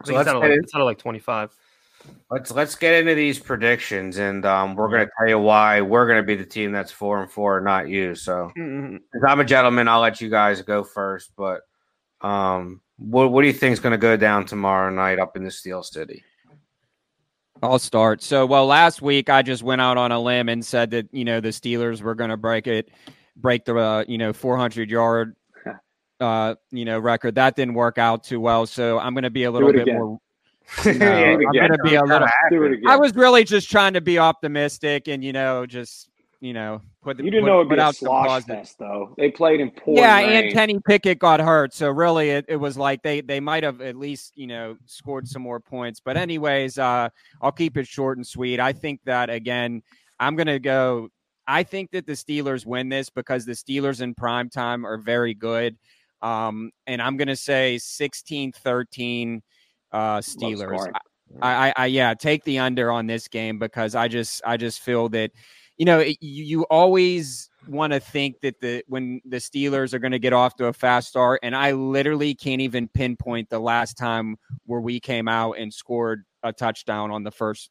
I 0.00 0.06
So 0.06 0.06
think 0.06 0.08
it's 0.08 0.16
let's 0.16 0.28
out 0.28 0.36
of 0.36 0.42
like, 0.42 0.50
it- 0.52 0.60
it's 0.62 0.74
out 0.74 0.80
of 0.80 0.86
like 0.86 0.98
25. 0.98 1.54
Let's 2.30 2.50
let's 2.50 2.74
get 2.74 2.94
into 2.94 3.14
these 3.14 3.38
predictions, 3.38 4.18
and 4.18 4.44
um, 4.44 4.74
we're 4.74 4.88
gonna 4.88 5.08
tell 5.18 5.28
you 5.28 5.38
why 5.38 5.80
we're 5.80 6.06
gonna 6.06 6.22
be 6.22 6.36
the 6.36 6.44
team 6.44 6.72
that's 6.72 6.92
four 6.92 7.22
and 7.22 7.30
four, 7.30 7.60
not 7.60 7.88
you. 7.88 8.14
So, 8.14 8.50
Mm-hmm. 8.56 8.96
I'm 9.26 9.40
a 9.40 9.44
gentleman, 9.44 9.88
I'll 9.88 10.00
let 10.00 10.20
you 10.20 10.28
guys 10.28 10.62
go 10.62 10.84
first. 10.84 11.32
But 11.36 11.62
um, 12.20 12.80
what 12.98 13.30
what 13.32 13.42
do 13.42 13.48
you 13.48 13.52
think 13.54 13.72
is 13.72 13.80
gonna 13.80 13.98
go 13.98 14.16
down 14.16 14.44
tomorrow 14.46 14.90
night 14.90 15.18
up 15.18 15.36
in 15.36 15.44
the 15.44 15.50
Steel 15.50 15.82
City? 15.82 16.22
I'll 17.62 17.78
start. 17.78 18.22
So, 18.22 18.44
well, 18.44 18.66
last 18.66 19.00
week 19.00 19.30
I 19.30 19.42
just 19.42 19.62
went 19.62 19.80
out 19.80 19.96
on 19.96 20.12
a 20.12 20.20
limb 20.20 20.48
and 20.48 20.64
said 20.64 20.90
that 20.90 21.08
you 21.12 21.24
know 21.24 21.40
the 21.40 21.48
Steelers 21.48 22.02
were 22.02 22.14
going 22.14 22.30
to 22.30 22.36
break 22.36 22.66
it, 22.66 22.90
break 23.36 23.64
the 23.64 23.76
uh, 23.76 24.04
you 24.06 24.18
know 24.18 24.32
400 24.32 24.90
yard 24.90 25.34
uh 26.20 26.54
you 26.70 26.84
know 26.84 26.98
record. 26.98 27.36
That 27.36 27.56
didn't 27.56 27.74
work 27.74 27.98
out 27.98 28.24
too 28.24 28.40
well. 28.40 28.66
So 28.66 28.98
I'm 28.98 29.14
going 29.14 29.24
to 29.24 29.30
be 29.30 29.44
a 29.44 29.50
little 29.50 29.72
bit 29.72 29.82
again. 29.82 29.94
more. 29.96 30.18
Yeah, 30.84 30.92
No, 30.92 31.12
I'm 31.12 31.40
going 31.52 31.70
to 31.72 31.78
be 31.84 31.94
a 31.94 32.02
little. 32.02 32.28
Do 32.50 32.64
it 32.64 32.72
again. 32.72 32.88
I 32.88 32.96
was 32.96 33.14
really 33.14 33.44
just 33.44 33.70
trying 33.70 33.94
to 33.94 34.00
be 34.00 34.18
optimistic 34.18 35.08
and 35.08 35.22
you 35.22 35.32
know 35.32 35.66
just 35.66 36.08
you 36.40 36.52
know 36.52 36.82
put 37.02 37.16
the 37.16 37.24
you 37.24 37.30
didn't 37.30 37.44
put, 37.44 37.48
know 37.48 37.60
it'd 37.60 37.68
put 37.70 37.76
be 37.76 37.80
a 37.80 37.84
out 37.84 37.96
some 37.96 38.06
slosh 38.08 38.26
positive- 38.28 38.56
fest, 38.56 38.78
though. 38.78 39.14
They 39.16 39.30
played 39.30 39.60
in 39.60 39.70
poor 39.70 39.96
yeah, 39.96 40.18
rain. 40.18 40.44
and 40.44 40.52
Kenny 40.52 40.78
Pickett 40.86 41.18
got 41.18 41.40
hurt, 41.40 41.72
so 41.72 41.88
really 41.90 42.30
it, 42.30 42.44
it 42.48 42.56
was 42.56 42.76
like 42.76 43.02
they 43.02 43.20
they 43.20 43.40
might 43.40 43.62
have 43.62 43.80
at 43.80 43.96
least 43.96 44.36
you 44.36 44.46
know 44.46 44.76
scored 44.86 45.26
some 45.28 45.42
more 45.42 45.60
points. 45.60 46.00
But 46.04 46.16
anyways, 46.16 46.78
uh, 46.78 47.08
I'll 47.40 47.52
keep 47.52 47.76
it 47.76 47.86
short 47.86 48.18
and 48.18 48.26
sweet. 48.26 48.60
I 48.60 48.72
think 48.72 49.00
that 49.04 49.30
again, 49.30 49.82
I'm 50.20 50.36
gonna 50.36 50.58
go. 50.58 51.08
I 51.48 51.62
think 51.62 51.92
that 51.92 52.06
the 52.06 52.14
Steelers 52.14 52.66
win 52.66 52.88
this 52.88 53.08
because 53.08 53.44
the 53.44 53.52
Steelers 53.52 54.00
in 54.00 54.14
prime 54.14 54.50
time 54.50 54.84
are 54.84 54.98
very 54.98 55.32
good. 55.32 55.76
Um, 56.22 56.72
and 56.88 57.00
I'm 57.00 57.16
gonna 57.16 57.36
say 57.36 57.76
16-13 57.76 59.42
uh, 59.92 60.18
Steelers. 60.18 60.90
I, 61.42 61.68
I, 61.68 61.72
I 61.76 61.86
yeah, 61.86 62.14
take 62.14 62.44
the 62.44 62.58
under 62.58 62.90
on 62.90 63.06
this 63.06 63.28
game 63.28 63.58
because 63.58 63.94
I 63.94 64.08
just 64.08 64.42
I 64.44 64.56
just 64.56 64.80
feel 64.80 65.08
that 65.10 65.32
you 65.76 65.84
know 65.84 66.00
it, 66.00 66.18
you, 66.20 66.44
you 66.44 66.62
always 66.64 67.50
want 67.68 67.92
to 67.92 68.00
think 68.00 68.40
that 68.42 68.60
the 68.60 68.84
when 68.86 69.20
the 69.24 69.38
Steelers 69.38 69.92
are 69.92 69.98
going 69.98 70.12
to 70.12 70.18
get 70.18 70.32
off 70.32 70.56
to 70.56 70.66
a 70.66 70.72
fast 70.72 71.08
start, 71.08 71.40
and 71.42 71.54
I 71.54 71.72
literally 71.72 72.34
can't 72.34 72.60
even 72.60 72.88
pinpoint 72.88 73.50
the 73.50 73.58
last 73.58 73.98
time 73.98 74.36
where 74.66 74.80
we 74.80 75.00
came 75.00 75.28
out 75.28 75.52
and 75.52 75.72
scored 75.72 76.24
a 76.42 76.52
touchdown 76.52 77.10
on 77.10 77.24
the 77.24 77.32
first 77.32 77.70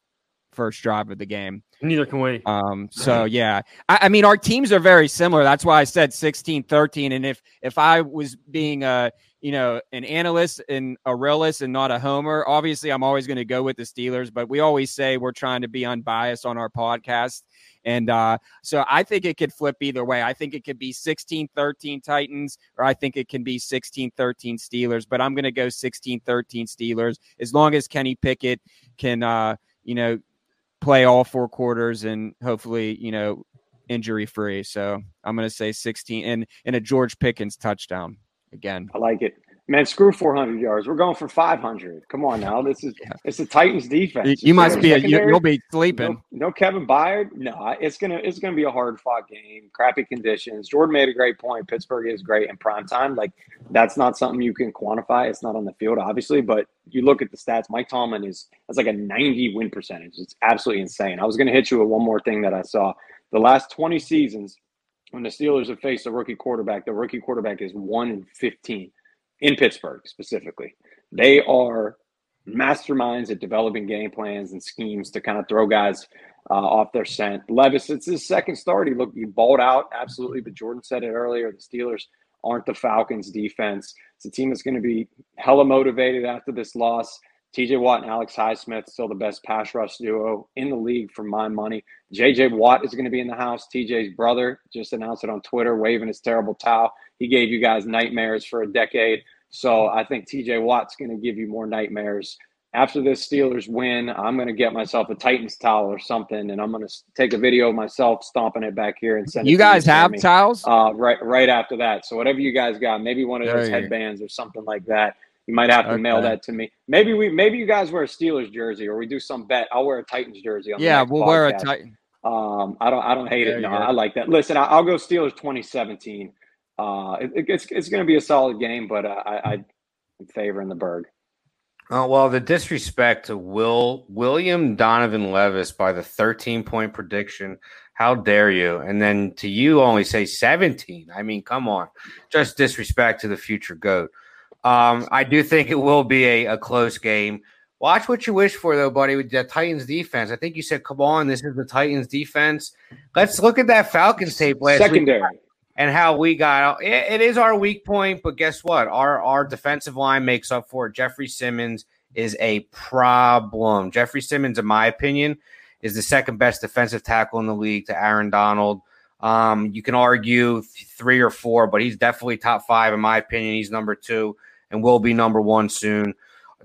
first 0.56 0.82
drive 0.82 1.10
of 1.10 1.18
the 1.18 1.26
game. 1.26 1.62
Neither 1.82 2.06
can 2.06 2.20
we. 2.20 2.42
Um, 2.46 2.88
so 2.90 3.24
yeah, 3.24 3.60
I, 3.88 3.98
I 4.02 4.08
mean, 4.08 4.24
our 4.24 4.36
teams 4.36 4.72
are 4.72 4.80
very 4.80 5.06
similar. 5.06 5.44
That's 5.44 5.64
why 5.64 5.80
I 5.80 5.84
said 5.84 6.12
16, 6.12 6.64
13. 6.64 7.12
And 7.12 7.24
if, 7.24 7.42
if 7.62 7.78
I 7.78 8.00
was 8.00 8.34
being 8.50 8.82
a, 8.82 9.12
you 9.42 9.52
know, 9.52 9.80
an 9.92 10.04
analyst 10.04 10.62
and 10.68 10.96
a 11.04 11.14
realist 11.14 11.60
and 11.60 11.72
not 11.72 11.90
a 11.90 11.98
homer, 11.98 12.44
obviously 12.48 12.90
I'm 12.90 13.04
always 13.04 13.26
going 13.26 13.36
to 13.36 13.44
go 13.44 13.62
with 13.62 13.76
the 13.76 13.84
Steelers, 13.84 14.32
but 14.32 14.48
we 14.48 14.60
always 14.60 14.90
say 14.90 15.18
we're 15.18 15.32
trying 15.32 15.60
to 15.60 15.68
be 15.68 15.84
unbiased 15.84 16.46
on 16.46 16.56
our 16.56 16.70
podcast. 16.70 17.42
And, 17.84 18.10
uh, 18.10 18.38
so 18.64 18.84
I 18.88 19.04
think 19.04 19.24
it 19.24 19.36
could 19.36 19.52
flip 19.52 19.76
either 19.80 20.04
way. 20.04 20.20
I 20.22 20.32
think 20.32 20.54
it 20.54 20.64
could 20.64 20.78
be 20.78 20.92
16, 20.92 21.48
13 21.54 22.00
Titans, 22.00 22.58
or 22.76 22.84
I 22.84 22.94
think 22.94 23.16
it 23.16 23.28
can 23.28 23.44
be 23.44 23.58
16, 23.58 24.10
13 24.16 24.58
Steelers, 24.58 25.06
but 25.08 25.20
I'm 25.20 25.34
going 25.34 25.44
to 25.44 25.52
go 25.52 25.68
16, 25.68 26.20
13 26.20 26.66
Steelers 26.66 27.18
as 27.38 27.54
long 27.54 27.76
as 27.76 27.86
Kenny 27.86 28.16
Pickett 28.16 28.60
can, 28.98 29.22
uh, 29.22 29.54
you 29.84 29.94
know, 29.94 30.18
play 30.80 31.04
all 31.04 31.24
four 31.24 31.48
quarters 31.48 32.04
and 32.04 32.34
hopefully, 32.42 32.96
you 33.00 33.10
know, 33.10 33.44
injury 33.88 34.26
free. 34.26 34.62
So 34.62 35.00
I'm 35.24 35.36
going 35.36 35.48
to 35.48 35.54
say 35.54 35.72
16 35.72 36.24
and, 36.24 36.46
and 36.64 36.76
a 36.76 36.80
George 36.80 37.18
Pickens 37.18 37.56
touchdown 37.56 38.18
again. 38.52 38.88
I 38.94 38.98
like 38.98 39.22
it. 39.22 39.34
Man, 39.68 39.84
screw 39.84 40.12
400 40.12 40.60
yards. 40.60 40.86
We're 40.86 40.94
going 40.94 41.16
for 41.16 41.28
500. 41.28 42.08
Come 42.08 42.24
on 42.24 42.40
now. 42.40 42.62
This 42.62 42.84
is 42.84 42.94
Yeah. 43.00 43.08
it's 43.24 43.38
the 43.38 43.46
Titans 43.46 43.88
defense. 43.88 44.40
You, 44.40 44.48
You 44.48 44.54
must 44.54 44.80
be, 44.80 44.92
a, 44.92 44.98
you, 44.98 45.26
you'll 45.26 45.40
be 45.40 45.60
sleeping. 45.72 46.22
No, 46.30 46.46
no 46.48 46.52
Kevin 46.52 46.86
Byard. 46.86 47.32
No, 47.32 47.74
it's 47.80 47.98
gonna 47.98 48.20
it's 48.22 48.38
gonna 48.38 48.54
be 48.54 48.62
a 48.62 48.70
hard 48.70 49.00
fought 49.00 49.28
game. 49.28 49.68
Crappy 49.72 50.04
conditions. 50.04 50.68
Jordan 50.68 50.92
made 50.92 51.08
a 51.08 51.12
great 51.12 51.38
point. 51.38 51.66
Pittsburgh 51.66 52.08
is 52.08 52.22
great 52.22 52.48
in 52.48 52.56
prime 52.58 52.86
time. 52.86 53.16
Like 53.16 53.32
that's 53.70 53.96
not 53.96 54.16
something 54.16 54.40
you 54.40 54.54
can 54.54 54.72
quantify. 54.72 55.28
It's 55.28 55.42
not 55.42 55.56
on 55.56 55.64
the 55.64 55.72
field, 55.80 55.98
obviously, 55.98 56.42
but 56.42 56.66
you 56.88 57.02
look 57.02 57.20
at 57.20 57.32
the 57.32 57.36
stats. 57.36 57.64
Mike 57.68 57.88
Tomlin 57.88 58.24
is 58.24 58.46
has 58.68 58.76
like 58.76 58.86
a 58.86 58.92
90 58.92 59.54
win 59.56 59.70
percentage. 59.70 60.14
It's 60.18 60.36
absolutely 60.42 60.82
insane. 60.82 61.18
I 61.18 61.24
was 61.24 61.36
gonna 61.36 61.50
hit 61.52 61.72
you 61.72 61.80
with 61.80 61.88
one 61.88 62.04
more 62.04 62.20
thing 62.20 62.40
that 62.42 62.54
I 62.54 62.62
saw. 62.62 62.92
The 63.32 63.40
last 63.40 63.72
20 63.72 63.98
seasons, 63.98 64.56
when 65.10 65.24
the 65.24 65.28
Steelers 65.28 65.68
have 65.68 65.80
faced 65.80 66.06
a 66.06 66.12
rookie 66.12 66.36
quarterback, 66.36 66.84
the 66.86 66.92
rookie 66.92 67.20
quarterback 67.20 67.60
is 67.60 67.72
1 67.74 68.10
in 68.10 68.26
15 68.34 68.92
in 69.40 69.56
Pittsburgh 69.56 70.02
specifically. 70.06 70.74
They 71.12 71.40
are 71.42 71.96
masterminds 72.48 73.30
at 73.30 73.40
developing 73.40 73.86
game 73.86 74.10
plans 74.10 74.52
and 74.52 74.62
schemes 74.62 75.10
to 75.10 75.20
kind 75.20 75.38
of 75.38 75.48
throw 75.48 75.66
guys 75.66 76.06
uh, 76.50 76.54
off 76.54 76.92
their 76.92 77.04
scent. 77.04 77.42
Levis, 77.50 77.90
it's 77.90 78.06
his 78.06 78.26
second 78.26 78.56
start. 78.56 78.88
He 78.88 78.94
looked 78.94 79.16
he 79.16 79.24
balled 79.24 79.60
out 79.60 79.86
absolutely, 79.92 80.40
but 80.40 80.54
Jordan 80.54 80.82
said 80.82 81.02
it 81.02 81.10
earlier. 81.10 81.52
The 81.52 81.78
Steelers 81.78 82.04
aren't 82.44 82.66
the 82.66 82.74
Falcons' 82.74 83.30
defense. 83.30 83.92
It's 84.16 84.26
a 84.26 84.30
team 84.30 84.50
that's 84.50 84.62
going 84.62 84.76
to 84.76 84.80
be 84.80 85.08
hella 85.36 85.64
motivated 85.64 86.24
after 86.24 86.52
this 86.52 86.76
loss. 86.76 87.18
TJ 87.56 87.80
Watt 87.80 88.02
and 88.02 88.10
Alex 88.10 88.34
Highsmith 88.34 88.88
still 88.88 89.08
the 89.08 89.14
best 89.14 89.42
pass 89.42 89.74
rush 89.74 89.96
duo 89.96 90.48
in 90.56 90.68
the 90.68 90.76
league 90.76 91.10
for 91.12 91.22
my 91.22 91.48
money. 91.48 91.82
JJ 92.14 92.52
Watt 92.52 92.84
is 92.84 92.92
going 92.92 93.06
to 93.06 93.10
be 93.10 93.20
in 93.20 93.28
the 93.28 93.34
house. 93.34 93.66
TJ's 93.74 94.14
brother 94.14 94.60
just 94.72 94.92
announced 94.92 95.24
it 95.24 95.30
on 95.30 95.40
Twitter, 95.40 95.76
waving 95.76 96.08
his 96.08 96.20
terrible 96.20 96.54
towel. 96.54 96.92
He 97.18 97.28
gave 97.28 97.48
you 97.48 97.60
guys 97.60 97.86
nightmares 97.86 98.44
for 98.44 98.62
a 98.62 98.66
decade. 98.66 99.22
So 99.50 99.86
I 99.86 100.04
think 100.04 100.28
TJ 100.28 100.62
Watt's 100.62 100.96
going 100.96 101.10
to 101.10 101.16
give 101.16 101.36
you 101.36 101.46
more 101.46 101.66
nightmares. 101.66 102.36
After 102.74 103.00
this 103.00 103.26
Steelers 103.26 103.68
win, 103.68 104.10
I'm 104.10 104.36
going 104.36 104.48
to 104.48 104.54
get 104.54 104.74
myself 104.74 105.08
a 105.08 105.14
Titans 105.14 105.56
towel 105.56 105.86
or 105.86 105.98
something, 105.98 106.50
and 106.50 106.60
I'm 106.60 106.70
going 106.72 106.86
to 106.86 106.94
take 107.16 107.32
a 107.32 107.38
video 107.38 107.70
of 107.70 107.74
myself 107.74 108.22
stomping 108.22 108.62
it 108.64 108.74
back 108.74 108.96
here 109.00 109.16
and 109.16 109.30
send. 109.30 109.48
You 109.48 109.56
guys 109.56 109.86
have 109.86 110.10
me. 110.10 110.18
towels? 110.18 110.62
Uh, 110.66 110.92
right, 110.94 111.16
right 111.22 111.48
after 111.48 111.78
that. 111.78 112.04
So 112.04 112.16
whatever 112.16 112.38
you 112.38 112.52
guys 112.52 112.78
got, 112.78 113.02
maybe 113.02 113.24
one 113.24 113.40
of 113.40 113.48
those 113.48 113.68
headbands 113.68 114.20
or 114.20 114.28
something 114.28 114.64
like 114.64 114.84
that. 114.86 115.16
You 115.46 115.54
might 115.54 115.70
have 115.70 115.86
to 115.86 115.92
okay. 115.92 116.02
mail 116.02 116.20
that 116.22 116.42
to 116.44 116.52
me. 116.52 116.72
Maybe 116.88 117.14
we, 117.14 117.30
maybe 117.30 117.56
you 117.56 117.66
guys 117.66 117.92
wear 117.92 118.02
a 118.02 118.06
Steelers 118.06 118.52
jersey, 118.52 118.88
or 118.88 118.96
we 118.98 119.06
do 119.06 119.20
some 119.20 119.46
bet. 119.46 119.68
I'll 119.72 119.86
wear 119.86 119.98
a 119.98 120.04
Titans 120.04 120.42
jersey. 120.42 120.72
yeah, 120.76 121.02
we'll 121.02 121.22
podcast. 121.22 121.26
wear 121.26 121.46
a 121.46 121.58
Titan. 121.58 121.96
Um, 122.24 122.76
I 122.80 122.90
don't, 122.90 123.04
I 123.04 123.14
don't 123.14 123.28
hate 123.28 123.44
there 123.44 123.58
it. 123.58 123.62
No, 123.62 123.68
I 123.68 123.92
like 123.92 124.14
that. 124.16 124.28
Listen, 124.28 124.56
I, 124.56 124.74
will 124.76 124.82
go 124.82 124.94
Steelers 124.96 125.30
2017. 125.36 126.32
Uh, 126.78 127.16
it, 127.20 127.30
it's 127.48 127.66
it's 127.70 127.88
going 127.88 128.02
to 128.02 128.06
be 128.06 128.16
a 128.16 128.20
solid 128.20 128.60
game, 128.60 128.86
but 128.86 129.04
uh, 129.04 129.22
I, 129.24 129.36
I 129.36 129.64
in 130.20 130.26
favor 130.26 130.60
in 130.60 130.68
the 130.68 130.74
Burgh. 130.74 131.06
Oh 131.90 132.06
well, 132.08 132.28
the 132.28 132.40
disrespect 132.40 133.26
to 133.26 133.36
Will 133.36 134.06
William 134.08 134.76
Donovan 134.76 135.30
Levis 135.30 135.72
by 135.72 135.92
the 135.92 136.02
13 136.02 136.64
point 136.64 136.92
prediction. 136.92 137.58
How 137.94 138.14
dare 138.14 138.50
you? 138.50 138.78
And 138.78 139.00
then 139.00 139.32
to 139.36 139.48
you 139.48 139.80
only 139.80 140.04
say 140.04 140.26
17. 140.26 141.08
I 141.14 141.22
mean, 141.22 141.42
come 141.42 141.66
on. 141.66 141.88
Just 142.30 142.58
disrespect 142.58 143.22
to 143.22 143.28
the 143.28 143.38
future 143.38 143.74
GOAT. 143.74 144.10
Um, 144.64 145.08
I 145.10 145.24
do 145.24 145.42
think 145.42 145.70
it 145.70 145.76
will 145.76 146.04
be 146.04 146.24
a, 146.24 146.46
a 146.46 146.58
close 146.58 146.98
game. 146.98 147.40
Watch 147.78 148.08
what 148.08 148.26
you 148.26 148.34
wish 148.34 148.54
for, 148.54 148.76
though, 148.76 148.90
buddy, 148.90 149.16
with 149.16 149.30
the 149.30 149.44
Titans 149.44 149.86
defense. 149.86 150.30
I 150.30 150.36
think 150.36 150.56
you 150.56 150.62
said, 150.62 150.82
come 150.82 151.00
on, 151.00 151.26
this 151.26 151.42
is 151.44 151.56
the 151.56 151.64
Titans 151.64 152.06
defense. 152.06 152.72
Let's 153.14 153.38
look 153.40 153.58
at 153.58 153.66
that 153.68 153.92
Falcons 153.92 154.36
tape 154.36 154.58
last 154.60 154.78
Secondary. 154.78 155.20
week 155.20 155.40
and 155.76 155.90
how 155.90 156.16
we 156.16 156.34
got 156.34 156.82
it, 156.82 157.12
it 157.12 157.20
is 157.20 157.38
our 157.38 157.56
weak 157.56 157.84
point, 157.84 158.22
but 158.22 158.36
guess 158.36 158.64
what? 158.64 158.88
Our 158.88 159.22
our 159.22 159.44
defensive 159.44 159.96
line 159.96 160.24
makes 160.24 160.50
up 160.50 160.68
for 160.68 160.86
it. 160.86 160.94
Jeffery 160.94 161.28
Simmons 161.28 161.84
is 162.14 162.36
a 162.40 162.60
problem. 162.72 163.90
Jeffery 163.90 164.22
Simmons, 164.22 164.58
in 164.58 164.66
my 164.66 164.86
opinion, 164.86 165.38
is 165.82 165.94
the 165.94 166.02
second 166.02 166.38
best 166.38 166.62
defensive 166.62 167.02
tackle 167.02 167.40
in 167.40 167.46
the 167.46 167.54
league 167.54 167.86
to 167.86 168.02
Aaron 168.02 168.30
Donald. 168.30 168.80
Um, 169.20 169.70
you 169.72 169.82
can 169.82 169.94
argue 169.94 170.62
three 170.62 171.20
or 171.20 171.30
four, 171.30 171.66
but 171.66 171.80
he's 171.80 171.96
definitely 171.96 172.36
top 172.36 172.66
five 172.66 172.92
in 172.92 173.00
my 173.00 173.18
opinion. 173.18 173.54
He's 173.54 173.70
number 173.70 173.94
two 173.94 174.36
and 174.70 174.82
will 174.82 174.98
be 174.98 175.14
number 175.14 175.40
one 175.40 175.68
soon. 175.68 176.14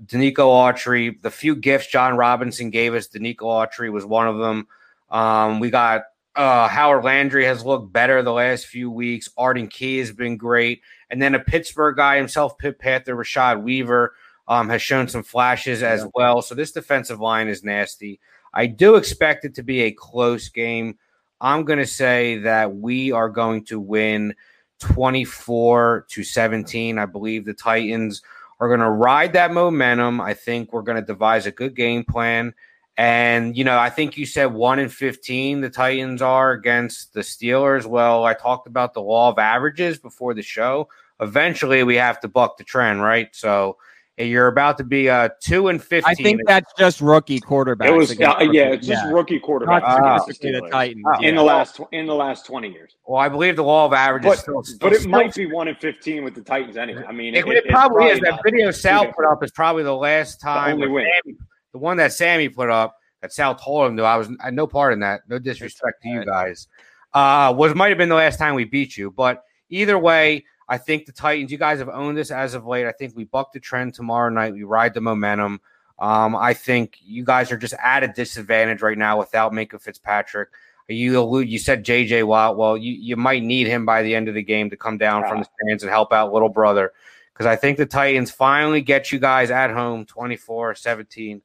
Denico 0.04 0.36
Autry, 0.36 1.20
the 1.22 1.30
few 1.30 1.54
gifts 1.54 1.86
Jon 1.86 2.16
Robinson 2.16 2.70
gave 2.70 2.94
us, 2.94 3.08
Denico 3.08 3.42
Autry 3.42 3.92
was 3.92 4.04
one 4.04 4.26
of 4.26 4.38
them. 4.38 4.66
Um, 5.10 5.60
we 5.60 5.70
got 5.70 6.02
uh, 6.34 6.68
Harold 6.68 7.04
Landry 7.04 7.44
has 7.44 7.64
looked 7.64 7.92
better 7.92 8.22
the 8.22 8.32
last 8.32 8.66
few 8.66 8.90
weeks. 8.90 9.28
Arden 9.36 9.68
Key 9.68 9.98
has 9.98 10.12
been 10.12 10.36
great. 10.36 10.82
And 11.10 11.20
then 11.20 11.34
a 11.34 11.40
Pittsburgh 11.40 11.96
guy 11.96 12.16
himself, 12.16 12.56
Pitt 12.58 12.78
Panther 12.78 13.14
Rashad 13.14 13.62
Weaver, 13.62 14.14
um, 14.48 14.68
has 14.68 14.82
shown 14.82 15.08
some 15.08 15.22
flashes 15.22 15.82
as 15.82 16.06
well. 16.14 16.42
So 16.42 16.54
this 16.54 16.72
defensive 16.72 17.20
line 17.20 17.48
is 17.48 17.62
nasty. 17.62 18.20
I 18.54 18.66
do 18.66 18.96
expect 18.96 19.44
it 19.44 19.54
to 19.56 19.62
be 19.62 19.82
a 19.82 19.92
close 19.92 20.48
game. 20.48 20.98
I'm 21.40 21.64
going 21.64 21.78
to 21.78 21.86
say 21.86 22.38
that 22.38 22.74
we 22.74 23.12
are 23.12 23.28
going 23.28 23.64
to 23.66 23.80
win 23.80 24.34
24 24.80 26.06
to 26.08 26.24
17. 26.24 26.98
I 26.98 27.06
believe 27.06 27.44
the 27.44 27.54
Titans 27.54 28.22
are 28.60 28.68
going 28.68 28.80
to 28.80 28.90
ride 28.90 29.32
that 29.34 29.52
momentum. 29.52 30.20
I 30.20 30.34
think 30.34 30.72
we're 30.72 30.82
going 30.82 31.00
to 31.00 31.06
devise 31.06 31.46
a 31.46 31.52
good 31.52 31.74
game 31.74 32.04
plan. 32.04 32.54
And, 32.96 33.56
you 33.56 33.64
know, 33.64 33.78
I 33.78 33.88
think 33.88 34.18
you 34.18 34.26
said 34.26 34.46
1 34.46 34.78
in 34.78 34.88
15 34.88 35.62
the 35.62 35.70
Titans 35.70 36.20
are 36.20 36.52
against 36.52 37.14
the 37.14 37.20
Steelers. 37.20 37.86
Well, 37.86 38.24
I 38.24 38.34
talked 38.34 38.66
about 38.66 38.92
the 38.92 39.00
law 39.00 39.30
of 39.30 39.38
averages 39.38 39.98
before 39.98 40.34
the 40.34 40.42
show. 40.42 40.88
Eventually, 41.20 41.84
we 41.84 41.96
have 41.96 42.20
to 42.20 42.28
buck 42.28 42.58
the 42.58 42.64
trend, 42.64 43.02
right? 43.02 43.28
So, 43.32 43.78
you're 44.18 44.48
about 44.48 44.76
to 44.78 44.84
be 44.84 45.06
a 45.06 45.30
two 45.40 45.68
and 45.68 45.82
fifteen. 45.82 46.10
I 46.10 46.14
think 46.14 46.40
that's 46.46 46.70
just 46.78 47.00
rookie 47.00 47.40
quarterback. 47.40 47.88
It 47.88 47.92
was 47.92 48.10
uh, 48.10 48.48
yeah, 48.52 48.72
it's 48.72 48.86
just 48.86 49.04
yeah. 49.04 49.10
rookie 49.10 49.38
quarterback 49.38 49.82
uh, 49.84 50.18
the, 50.26 50.60
the 50.60 50.68
Titans 50.70 51.04
oh, 51.06 51.22
in 51.22 51.34
the 51.34 51.42
last 51.42 51.80
in 51.92 52.06
the 52.06 52.14
last 52.14 52.44
twenty 52.44 52.70
years. 52.70 52.96
Well, 53.06 53.20
I 53.20 53.30
believe 53.30 53.56
the 53.56 53.64
law 53.64 53.86
of 53.86 53.94
averages, 53.94 54.30
but, 54.30 54.38
still, 54.38 54.62
still, 54.62 54.78
but 54.80 54.92
it 54.92 55.00
still, 55.00 55.10
might 55.10 55.34
be 55.34 55.46
one 55.46 55.66
in 55.68 55.76
fifteen 55.76 56.24
with 56.24 56.34
the 56.34 56.42
Titans 56.42 56.76
anyway. 56.76 57.04
I 57.08 57.12
mean, 57.12 57.34
it, 57.34 57.46
it, 57.46 57.56
it 57.56 57.68
probably, 57.68 58.06
is. 58.06 58.20
That 58.20 58.40
video 58.44 58.70
Sal 58.70 59.10
put 59.12 59.24
up 59.24 59.42
is 59.42 59.50
probably 59.50 59.82
the 59.82 59.96
last 59.96 60.42
time. 60.42 60.78
The, 60.78 60.86
Sammy, 60.86 61.38
the 61.72 61.78
one 61.78 61.96
that 61.96 62.12
Sammy 62.12 62.48
put 62.48 62.70
up 62.70 62.96
that 63.20 63.32
Sal 63.32 63.54
told 63.54 63.90
him 63.90 63.96
to. 63.96 64.04
I 64.04 64.16
was 64.16 64.28
I 64.40 64.46
had 64.46 64.54
no 64.54 64.66
part 64.66 64.92
in 64.92 65.00
that. 65.00 65.22
No 65.28 65.38
disrespect 65.38 66.02
to 66.02 66.08
you 66.08 66.24
guys. 66.24 66.68
Uh, 67.14 67.52
was 67.56 67.74
might 67.74 67.88
have 67.88 67.98
been 67.98 68.08
the 68.08 68.14
last 68.14 68.38
time 68.38 68.54
we 68.54 68.64
beat 68.64 68.96
you, 68.96 69.10
but 69.10 69.44
either 69.70 69.98
way, 69.98 70.44
I 70.68 70.78
think 70.78 71.06
the 71.06 71.12
Titans. 71.12 71.50
You 71.50 71.58
guys 71.58 71.78
have 71.78 71.88
owned 71.88 72.16
this 72.16 72.30
as 72.30 72.54
of 72.54 72.66
late. 72.66 72.86
I 72.86 72.92
think 72.92 73.16
we 73.16 73.24
buck 73.24 73.52
the 73.52 73.60
trend 73.60 73.94
tomorrow 73.94 74.30
night. 74.30 74.52
We 74.52 74.62
ride 74.62 74.94
the 74.94 75.00
momentum. 75.00 75.60
Um, 75.98 76.34
I 76.34 76.54
think 76.54 76.98
you 77.00 77.24
guys 77.24 77.52
are 77.52 77.56
just 77.56 77.74
at 77.82 78.02
a 78.02 78.08
disadvantage 78.08 78.82
right 78.82 78.98
now 78.98 79.18
without 79.18 79.52
Minkah 79.52 79.80
Fitzpatrick. 79.80 80.48
You 80.88 81.20
allude, 81.20 81.48
you 81.48 81.58
said 81.58 81.84
JJ 81.84 82.24
Watt. 82.24 82.56
Well, 82.56 82.76
you, 82.76 82.92
you 82.92 83.16
might 83.16 83.42
need 83.42 83.68
him 83.68 83.86
by 83.86 84.02
the 84.02 84.14
end 84.14 84.28
of 84.28 84.34
the 84.34 84.42
game 84.42 84.68
to 84.70 84.76
come 84.76 84.98
down 84.98 85.22
yeah. 85.22 85.28
from 85.28 85.38
the 85.38 85.48
stands 85.60 85.84
and 85.84 85.90
help 85.90 86.12
out 86.12 86.32
little 86.32 86.48
brother. 86.48 86.92
Because 87.32 87.46
I 87.46 87.56
think 87.56 87.78
the 87.78 87.86
Titans 87.86 88.30
finally 88.30 88.80
get 88.80 89.12
you 89.12 89.18
guys 89.18 89.50
at 89.50 89.70
home 89.70 90.04
24 90.04 90.74
17 90.74 91.40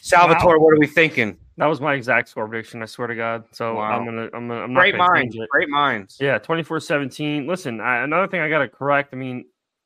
Salvatore, 0.00 0.58
wow. 0.58 0.64
what 0.64 0.74
are 0.74 0.78
we 0.78 0.86
thinking? 0.86 1.36
That 1.56 1.66
was 1.66 1.80
my 1.80 1.94
exact 1.94 2.28
score 2.28 2.48
prediction. 2.48 2.82
I 2.82 2.86
swear 2.86 3.08
to 3.08 3.14
God. 3.14 3.44
So 3.52 3.76
wow. 3.76 3.82
I'm 3.82 4.04
gonna, 4.04 4.28
I'm 4.34 4.48
gonna, 4.48 4.60
I'm 4.60 4.74
great 4.74 4.96
minds, 4.96 5.36
great 5.50 5.68
minds. 5.68 6.18
Yeah, 6.20 6.38
24-17. 6.38 7.46
Listen, 7.46 7.80
I, 7.80 8.02
another 8.02 8.26
thing 8.26 8.40
I 8.40 8.48
got 8.48 8.60
to 8.60 8.68
correct. 8.68 9.10
I 9.12 9.16
mean, 9.16 9.44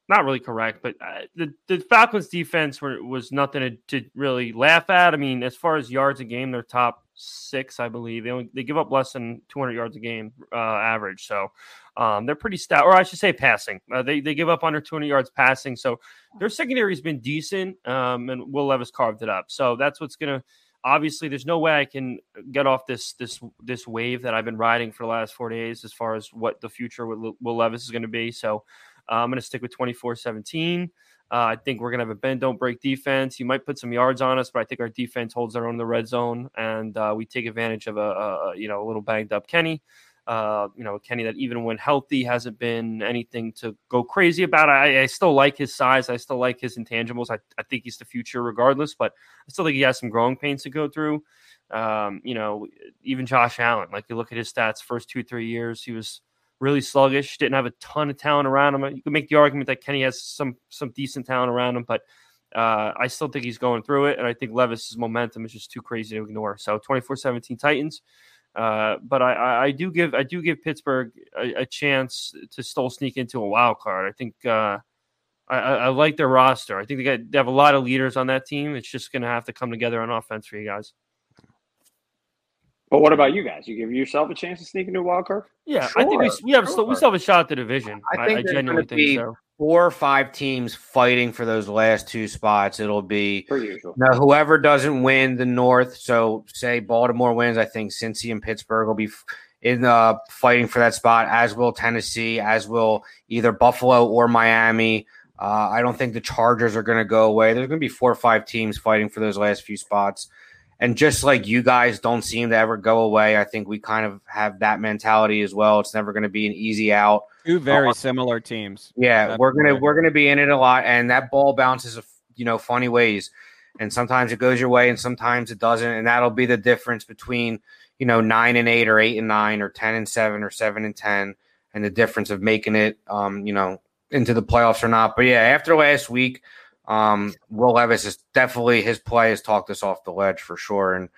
not 0.09 0.24
really 0.24 0.41
correct, 0.41 0.82
but 0.82 0.95
uh, 1.01 1.20
the 1.36 1.53
the 1.66 1.78
Falcons 1.80 2.28
defense 2.28 2.80
were, 2.80 3.03
was 3.03 3.30
nothing 3.30 3.61
to, 3.61 4.01
to, 4.01 4.09
really 4.14 4.53
laugh 4.53 4.89
at. 4.89 5.12
I 5.12 5.18
mean, 5.18 5.43
as 5.43 5.55
far 5.55 5.76
as 5.76 5.91
yards 5.91 6.20
a 6.20 6.24
game, 6.24 6.51
they're 6.51 6.62
top 6.62 7.05
six, 7.18 7.80
I 7.80 7.88
believe. 7.88 8.24
They 8.24 8.30
only 8.30 8.48
they 8.54 8.62
give 8.62 8.78
up 8.78 8.90
less 8.90 9.12
than 9.12 9.42
200 9.48 9.72
yards 9.72 9.96
a 9.96 10.00
game 10.00 10.32
uh, 10.52 10.56
average. 10.56 11.26
So 11.26 11.48
um, 11.96 12.26
they're 12.26 12.34
pretty 12.34 12.56
stout, 12.56 12.84
or 12.84 12.94
I 12.94 13.02
should 13.02 13.18
say 13.18 13.32
passing. 13.32 13.80
Uh, 13.92 14.02
they, 14.02 14.20
they 14.20 14.34
give 14.34 14.48
up 14.48 14.64
under 14.64 14.80
200 14.80 15.06
yards 15.06 15.30
passing. 15.30 15.76
So 15.76 16.00
their 16.38 16.48
secondary 16.48 16.92
has 16.92 17.00
been 17.00 17.20
decent, 17.20 17.76
um, 17.86 18.30
and 18.30 18.52
Will 18.52 18.66
Levis 18.66 18.90
carved 18.90 19.22
it 19.22 19.28
up. 19.28 19.46
So 19.48 19.76
that's 19.76 20.00
what's 20.00 20.16
going 20.16 20.38
to 20.38 20.44
obviously 20.84 21.28
there's 21.28 21.46
no 21.46 21.58
way 21.58 21.78
I 21.78 21.84
can 21.84 22.18
get 22.52 22.66
off 22.66 22.86
this 22.86 23.12
this 23.14 23.40
this 23.62 23.86
wave 23.86 24.22
that 24.22 24.34
I've 24.34 24.44
been 24.44 24.56
riding 24.56 24.92
for 24.92 25.04
the 25.04 25.08
last 25.08 25.34
four 25.34 25.48
days 25.48 25.84
as 25.84 25.92
far 25.92 26.14
as 26.14 26.32
what 26.32 26.60
the 26.60 26.68
future 26.68 27.06
with 27.06 27.34
Will 27.40 27.56
Levis 27.56 27.84
is 27.84 27.90
going 27.90 28.02
to 28.02 28.08
be. 28.08 28.30
So 28.30 28.64
uh, 29.10 29.16
I'm 29.16 29.30
going 29.30 29.40
to 29.40 29.44
stick 29.44 29.62
with 29.62 29.72
24 29.72 30.16
17. 30.16 30.90
Uh, 31.31 31.53
I 31.53 31.57
think 31.57 31.81
we're 31.81 31.91
going 31.91 31.99
to 31.99 32.07
have 32.07 32.11
a 32.11 32.14
bend, 32.14 32.41
don't 32.41 32.59
break 32.59 32.81
defense. 32.81 33.39
You 33.39 33.45
might 33.45 33.66
put 33.66 33.79
some 33.79 33.93
yards 33.93 34.22
on 34.22 34.39
us, 34.39 34.51
but 34.51 34.61
I 34.61 34.64
think 34.64 34.81
our 34.81 34.89
defense 34.89 35.35
holds 35.35 35.55
their 35.55 35.66
own 35.66 35.74
in 35.74 35.79
the 35.79 35.85
red 35.85 36.09
zone, 36.09 36.49
and 36.57 36.97
uh, 36.97 37.12
we 37.14 37.26
take 37.26 37.45
advantage 37.45 37.87
of 37.87 37.99
a, 37.99 38.01
a, 38.01 38.53
you 38.57 38.66
know 38.66 38.83
a 38.83 38.87
little 38.87 39.03
banged 39.03 39.33
up 39.33 39.47
Kenny. 39.47 39.83
Uh, 40.26 40.68
you 40.76 40.85
know, 40.85 40.99
Kenny 40.99 41.24
that 41.24 41.37
even 41.37 41.64
when 41.64 41.79
healthy 41.79 42.22
hasn't 42.22 42.59
been 42.59 43.03
anything 43.03 43.51
to 43.51 43.74
go 43.89 44.05
crazy 44.05 44.43
about. 44.43 44.68
I, 44.68 45.03
I 45.03 45.07
still 45.07 45.33
like 45.33 45.57
his 45.57 45.74
size. 45.74 46.11
I 46.11 46.18
still 46.18 46.37
like 46.37 46.61
his 46.61 46.76
intangibles. 46.76 47.31
I, 47.31 47.39
I 47.57 47.62
think 47.62 47.85
he's 47.85 47.97
the 47.97 48.05
future 48.05 48.43
regardless, 48.43 48.95
but 48.95 49.12
I 49.12 49.51
still 49.51 49.64
think 49.64 49.76
he 49.76 49.81
has 49.83 49.99
some 49.99 50.11
growing 50.11 50.37
pains 50.37 50.62
to 50.64 50.70
go 50.70 50.87
through. 50.87 51.24
Um, 51.70 52.20
you 52.24 52.35
know, 52.35 52.66
even 53.03 53.24
Josh 53.24 53.59
Allen, 53.59 53.89
like 53.91 54.05
you 54.11 54.16
look 54.16 54.31
at 54.31 54.37
his 54.37 54.53
stats, 54.53 54.83
first 54.83 55.09
two, 55.09 55.22
three 55.22 55.47
years, 55.47 55.83
he 55.83 55.93
was 55.93 56.20
really 56.61 56.80
sluggish, 56.80 57.38
didn't 57.38 57.54
have 57.54 57.66
a 57.66 57.72
ton 57.80 58.11
of 58.11 58.16
talent 58.16 58.48
around 58.48 58.74
him. 58.74 58.96
You 58.96 59.02
can 59.02 59.12
make 59.12 59.28
the 59.28 59.36
argument 59.36 59.66
that 59.68 59.82
Kenny 59.82 60.02
has 60.02 60.22
some 60.22 60.56
some 60.68 60.90
decent 60.90 61.26
talent 61.26 61.50
around 61.50 61.76
him, 61.76 61.84
but 61.84 62.02
uh, 62.54 62.92
I 62.96 63.06
still 63.09 63.28
think 63.28 63.44
he's 63.44 63.59
going 63.59 63.82
through 63.82 64.06
it. 64.06 64.18
And 64.18 64.26
I 64.26 64.34
think 64.34 64.52
Levis's 64.52 64.96
momentum 64.96 65.44
is 65.44 65.52
just 65.52 65.70
too 65.70 65.82
crazy 65.82 66.16
to 66.16 66.24
ignore. 66.24 66.56
So 66.56 66.78
24 66.78 67.16
17 67.16 67.56
Titans. 67.56 68.02
Uh, 68.54 68.96
but 69.02 69.22
I, 69.22 69.66
I, 69.66 69.70
do 69.70 69.90
give 69.92 70.14
I 70.14 70.22
do 70.22 70.42
give 70.42 70.62
Pittsburgh 70.62 71.12
a, 71.38 71.61
a, 71.61 71.66
chance 71.66 72.34
to 72.50 72.62
still 72.62 72.90
sneak 72.90 73.16
into 73.16 73.40
a 73.40 73.46
wild 73.46 73.78
card. 73.78 74.09
I 74.09 74.12
think 74.12 74.34
uh, 74.44 74.78
I, 75.48 75.59
I, 75.59 75.88
like 75.88 76.16
their 76.16 76.28
roster. 76.28 76.78
I 76.78 76.84
think 76.84 76.98
they, 76.98 77.04
got, 77.04 77.30
they 77.30 77.38
have 77.38 77.46
a 77.46 77.52
lot 77.52 77.74
of 77.74 77.84
leaders 77.84 78.16
on 78.16 78.26
that 78.28 78.46
team. 78.46 78.74
It's 78.74 78.88
just 78.88 79.12
going 79.12 79.22
to 79.22 79.28
have 79.28 79.44
to 79.44 79.52
come 79.52 79.70
together 79.70 80.00
on 80.00 80.11
offense 80.11 80.46
for 80.46 80.56
you 80.56 80.66
guys. 80.66 80.92
But 82.91 83.01
what 83.01 83.12
about 83.12 83.34
you 83.34 83.43
guys? 83.43 83.68
You 83.68 83.76
give 83.76 83.93
yourself 83.93 84.30
a 84.30 84.34
chance 84.34 84.61
to 84.61 84.64
sneak 84.64 84.89
into 84.89 85.01
a 85.01 85.03
wild 85.03 85.26
card? 85.26 85.45
Yeah, 85.66 85.89
I 85.97 86.05
think 86.05 86.22
we, 86.22 86.30
we 86.43 86.53
have 86.53 86.68
still, 86.68 86.86
we 86.86 86.95
still 86.95 87.11
have 87.11 87.20
a 87.20 87.22
shot 87.22 87.41
at 87.41 87.49
the 87.49 87.57
division. 87.57 88.01
I 88.16 88.22
I, 88.22 88.26
think 88.26 88.39
I, 88.39 88.43
there's 88.43 88.55
genuinely 88.55 88.82
gonna 88.84 88.89
think 88.89 88.97
be- 88.97 89.16
so. 89.16 89.36
Four 89.59 89.86
or 89.86 89.91
five 89.91 90.30
teams 90.30 90.72
fighting 90.76 91.32
for 91.32 91.45
those 91.45 91.66
last 91.68 92.07
two 92.07 92.28
spots. 92.28 92.78
It'll 92.78 93.03
be 93.03 93.45
Per 93.49 93.57
usual. 93.59 93.93
now 93.97 94.12
whoever 94.12 94.57
doesn't 94.57 95.03
win 95.03 95.34
the 95.34 95.45
North. 95.47 95.97
So 95.97 96.45
say 96.55 96.78
Baltimore 96.78 97.34
wins, 97.34 97.59
I 97.59 97.64
think 97.64 97.91
Cincy 97.91 98.30
and 98.30 98.41
Pittsburgh 98.41 98.86
will 98.86 98.95
be 98.95 99.07
f- 99.07 99.24
in 99.61 99.84
uh, 99.84 100.14
fighting 100.30 100.68
for 100.68 100.78
that 100.78 100.95
spot, 100.95 101.26
as 101.28 101.57
will 101.57 101.72
Tennessee, 101.72 102.39
as 102.39 102.68
will 102.68 103.05
either 103.28 103.51
Buffalo 103.51 104.07
or 104.07 104.28
Miami. 104.28 105.09
Uh, 105.41 105.68
I 105.72 105.82
don't 105.82 105.99
think 105.99 106.12
the 106.14 106.20
Chargers 106.20 106.76
are 106.76 106.84
going 106.84 106.99
to 106.99 107.05
go 107.05 107.24
away. 107.26 107.53
There's 107.53 107.66
going 107.66 107.80
to 107.80 107.84
be 107.84 107.89
four 107.89 108.12
or 108.12 108.16
five 108.16 108.45
teams 108.47 108.78
fighting 108.78 109.09
for 109.09 109.18
those 109.18 109.36
last 109.36 109.62
few 109.64 109.76
spots. 109.76 110.28
And 110.81 110.97
just 110.97 111.24
like 111.24 111.47
you 111.47 111.62
guys 111.62 111.99
don't 111.99 112.22
seem 112.22 112.51
to 112.51 112.57
ever 112.57 112.76
go 112.76 113.01
away, 113.01 113.37
I 113.37 113.45
think 113.45 113.66
we 113.66 113.81
kind 113.81 114.07
of 114.07 114.20
have 114.26 114.61
that 114.61 114.79
mentality 114.81 115.43
as 115.43 115.53
well. 115.53 115.81
It's 115.81 115.93
never 115.93 116.12
going 116.12 116.22
to 116.22 116.29
be 116.29 116.47
an 116.47 116.53
easy 116.53 116.93
out. 116.93 117.24
Two 117.45 117.59
very 117.59 117.93
similar 117.95 118.39
teams. 118.39 118.93
Yeah, 118.97 119.29
That's 119.29 119.39
we're 119.39 119.53
gonna 119.53 119.74
we're 119.74 119.95
gonna 119.95 120.12
be 120.12 120.29
in 120.29 120.39
it 120.39 120.51
a 120.51 120.57
lot, 120.57 120.85
and 120.85 121.11
that 121.11 121.31
ball 121.31 121.55
bounces, 121.55 121.99
you 122.37 122.45
know, 122.45 122.59
funny 122.59 122.89
ways, 122.89 123.31
and 123.81 123.93
sometimes 123.93 124.31
it 124.31 124.39
goes 124.39 124.61
your 124.61 124.68
way, 124.68 124.89
and 124.89 125.01
sometimes 125.01 125.51
it 125.51 125.59
doesn't, 125.59 125.91
and 125.91 126.07
that'll 126.07 126.31
be 126.31 126.47
the 126.47 126.57
difference 126.57 127.05
between 127.05 127.61
you 127.99 128.07
know 128.07 128.20
nine 128.20 128.55
and 128.55 128.68
eight, 128.68 128.87
or 128.87 129.01
eight 129.01 129.18
and 129.18 129.26
nine, 129.26 129.62
or 129.62 129.70
ten 129.70 129.95
and 129.95 130.09
seven, 130.09 130.45
or 130.45 130.51
seven 130.51 130.85
and 130.85 130.95
ten, 130.95 131.35
and 131.74 131.83
the 131.83 131.91
difference 131.91 132.31
of 132.31 132.43
making 132.43 132.76
it, 132.76 132.99
um, 133.09 133.47
you 133.47 133.53
know, 133.53 133.81
into 134.11 134.35
the 134.35 134.43
playoffs 134.43 134.85
or 134.85 134.89
not. 134.89 135.16
But 135.16 135.22
yeah, 135.22 135.41
after 135.41 135.74
last 135.74 136.11
week, 136.11 136.43
um, 136.89 137.34
Will 137.51 137.74
Levis 137.74 138.05
is 138.05 138.18
definitely 138.34 138.82
his 138.82 138.99
play 138.99 139.30
has 139.30 139.43
talked 139.43 139.70
us 139.70 139.82
off 139.82 140.05
the 140.05 140.11
ledge 140.11 140.41
for 140.41 140.57
sure, 140.57 140.95
and 140.95 141.09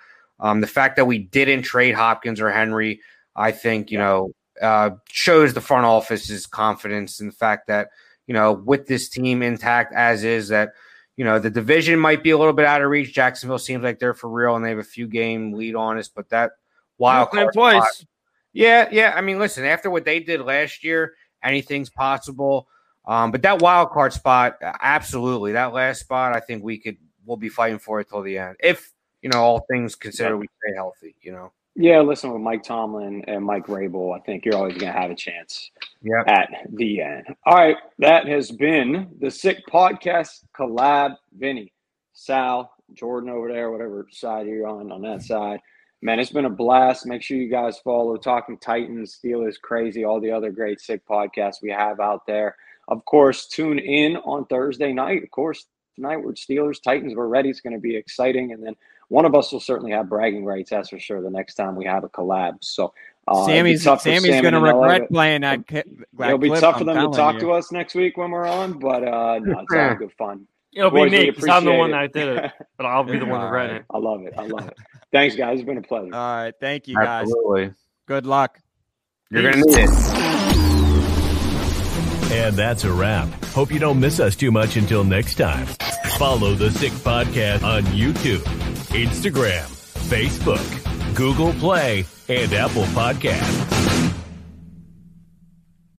um, 0.41 0.61
the 0.61 0.66
fact 0.66 0.97
that 0.97 1.07
we 1.07 1.18
didn't 1.18 1.62
trade 1.62 1.95
Hopkins 1.95 2.41
or 2.41 2.51
Henry, 2.51 3.01
I 3.37 3.53
think 3.53 3.91
you 3.91 3.99
know 3.99 4.35
uh, 4.61 4.91
shows 5.09 5.55
the 5.55 5.61
front 5.61 5.87
office's 5.87 6.47
confidence 6.47 7.21
in 7.21 7.29
the 7.29 7.33
fact 7.33 7.68
that 7.68 7.91
you 8.27 8.35
know 8.35 8.53
with 8.53 8.87
this 8.87 9.09
team 9.09 9.43
intact 9.43 9.95
as 9.95 10.25
is 10.25 10.49
that 10.49 10.73
you 11.16 11.25
know 11.25 11.39
the 11.39 11.51
division 11.51 11.99
might 11.99 12.23
be 12.23 12.31
a 12.31 12.39
little 12.39 12.53
bit 12.53 12.66
out 12.66 12.83
of 12.83 12.91
reach. 12.91 13.14
Jacksonville 13.14 13.59
seems 13.59 13.85
like 13.85 14.01
they're 14.01 14.12
for 14.12 14.29
real 14.29 14.57
and 14.57 14.64
they 14.64 14.71
have 14.71 14.79
a 14.79 14.85
few 14.85 15.07
game 15.07 15.53
lead 15.53 15.77
on 15.77 15.99
us, 15.99 16.09
but 16.09 16.29
that 16.31 16.51
wild 16.99 17.31
card 17.31 17.53
spot- 17.53 18.05
yeah, 18.53 18.89
yeah. 18.91 19.12
I 19.14 19.21
mean, 19.21 19.39
listen, 19.39 19.64
after 19.64 19.91
what 19.91 20.05
they 20.05 20.21
did 20.21 20.41
last 20.41 20.83
year, 20.83 21.14
anything's 21.43 21.91
possible. 21.91 22.68
Um, 23.07 23.30
but 23.32 23.42
that 23.42 23.61
wild 23.61 23.90
card 23.90 24.12
spot, 24.12 24.59
absolutely, 24.62 25.53
that 25.53 25.72
last 25.72 26.01
spot, 26.01 26.36
I 26.36 26.40
think 26.40 26.62
we 26.62 26.78
could 26.78 26.96
we'll 27.24 27.36
be 27.36 27.48
fighting 27.48 27.78
for 27.78 28.01
it 28.01 28.09
till 28.09 28.22
the 28.22 28.38
end. 28.38 28.57
If 28.61 28.92
you 29.22 29.30
know 29.30 29.40
all 29.40 29.66
things 29.70 29.94
considered, 29.94 30.36
we 30.38 30.46
stay 30.46 30.74
healthy. 30.74 31.14
You 31.22 31.32
know. 31.32 31.53
Yeah, 31.76 32.01
listen 32.01 32.32
with 32.32 32.42
Mike 32.42 32.62
Tomlin 32.64 33.24
and 33.28 33.44
Mike 33.44 33.66
Vrabel, 33.66 34.14
I 34.14 34.20
think 34.20 34.44
you're 34.44 34.57
always 34.57 34.76
going 34.76 34.92
to 34.92 34.98
have 34.98 35.11
a 35.11 35.14
chance 35.14 35.70
Yeah. 36.03 36.24
at 36.26 36.51
the 36.72 37.01
end. 37.01 37.26
All 37.46 37.55
right, 37.57 37.76
that 38.01 38.26
has 38.26 38.51
been 38.51 39.09
the 39.20 39.30
Sick 39.30 39.59
Podcast 39.70 40.44
collab. 40.55 41.16
Vinny, 41.38 41.72
Sal, 42.12 42.70
Jordan 42.92 43.30
over 43.30 43.51
there, 43.53 43.70
whatever 43.70 44.07
side 44.11 44.46
you're 44.48 44.66
on 44.66 44.90
on 44.90 45.01
that 45.03 45.22
side. 45.22 45.61
Man, 46.03 46.18
it's 46.18 46.32
been 46.32 46.46
a 46.46 46.51
blast. 46.51 47.07
Make 47.07 47.22
sure 47.22 47.36
you 47.36 47.48
guys 47.48 47.78
follow 47.78 48.16
Talking 48.16 48.59
Titans, 48.59 49.18
Steelers, 49.22 49.61
Crazy, 49.61 50.05
all 50.05 50.20
the 50.20 50.32
other 50.32 50.51
great 50.51 50.80
Sick 50.80 51.07
podcasts 51.07 51.62
we 51.62 51.70
have 51.70 52.01
out 52.01 52.26
there. 52.26 52.57
Of 52.91 53.05
course, 53.05 53.47
tune 53.47 53.78
in 53.78 54.16
on 54.18 54.47
Thursday 54.47 54.93
night. 54.93 55.22
Of 55.22 55.30
course, 55.30 55.66
tonight 55.95 56.18
we're 56.18 56.32
Steelers, 56.32 56.82
Titans. 56.82 57.14
We're 57.14 57.28
ready. 57.28 57.49
It's 57.49 57.61
going 57.61 57.74
to 57.74 57.80
be 57.80 57.97
exciting. 57.97 58.53
And 58.53 58.64
then 58.64 58.74
one 59.09 59.24
of 59.24 59.34
us 59.34 59.53
will 59.53 59.61
certainly 59.61 59.93
have 59.93 60.09
bragging 60.09 60.45
rights. 60.45 60.70
That's 60.70 60.88
for 60.91 60.99
sure. 60.99 61.22
The 61.22 61.30
next 61.30 61.55
time 61.55 61.76
we 61.76 61.84
have 61.86 62.05
a 62.05 62.09
collab. 62.09 62.59
So 62.62 62.93
uh, 63.28 63.47
Sammy's 63.47 63.82
Sammy's 63.84 64.03
Sammy 64.03 64.43
going 64.43 64.55
to 64.55 64.61
regret 64.61 65.03
it. 65.03 65.11
playing 65.11 65.43
that. 65.43 65.66
ki- 65.66 65.82
that 66.18 66.26
It'll 66.26 66.38
be 66.38 66.51
tough 66.51 66.78
for 66.78 66.84
them 66.84 67.11
to 67.11 67.16
talk 67.16 67.34
you. 67.34 67.41
to 67.41 67.53
us 67.53 67.70
next 67.70 67.95
week 67.95 68.16
when 68.16 68.30
we're 68.32 68.47
on, 68.47 68.78
but 68.78 69.07
uh, 69.07 69.38
no, 69.43 69.61
it's 69.61 69.72
all 69.74 69.95
good 69.95 70.12
fun. 70.18 70.47
It'll 70.72 70.91
Boys, 70.91 71.11
be 71.11 71.18
we 71.18 71.24
me 71.26 71.30
because 71.30 71.49
I'm 71.49 71.64
the 71.64 71.70
appreciate 71.70 71.78
one 71.78 71.91
it. 71.91 71.93
that 71.93 72.12
did 72.12 72.45
it, 72.45 72.53
but 72.76 72.86
I'll 72.86 73.03
be 73.05 73.18
the 73.18 73.26
one 73.26 73.41
All 73.41 73.51
read 73.51 73.70
right. 73.70 73.76
it. 73.80 73.84
I 73.91 73.99
love 73.99 74.22
it. 74.22 74.34
I 74.38 74.47
love 74.47 74.68
it. 74.68 74.78
Thanks, 75.12 75.34
guys. 75.34 75.59
It's 75.59 75.66
been 75.66 75.78
a 75.78 75.82
pleasure. 75.82 76.14
All 76.14 76.36
right, 76.36 76.55
thank 76.61 76.86
you 76.86 76.95
guys. 76.95 77.22
Absolutely. 77.22 77.72
Good 78.07 78.26
luck. 78.26 78.61
You're 79.30 79.43
gonna 79.51 79.64
need 79.64 79.76
it. 79.78 80.49
And 82.31 82.55
that's 82.57 82.85
a 82.85 82.93
wrap. 82.93 83.28
Hope 83.47 83.72
you 83.72 83.81
don't 83.81 83.99
miss 83.99 84.20
us 84.20 84.37
too 84.37 84.51
much 84.53 84.76
until 84.76 85.03
next 85.05 85.35
time. 85.35 85.66
Follow 86.16 86.55
the 86.55 86.70
Sick 86.70 86.93
Podcast 86.93 87.64
on 87.64 87.83
YouTube, 87.85 88.43
Instagram, 88.93 89.66
Facebook, 90.09 91.14
Google 91.16 91.53
Play, 91.55 92.05
and 92.28 92.53
Apple 92.53 92.85
Podcasts. 92.85 93.80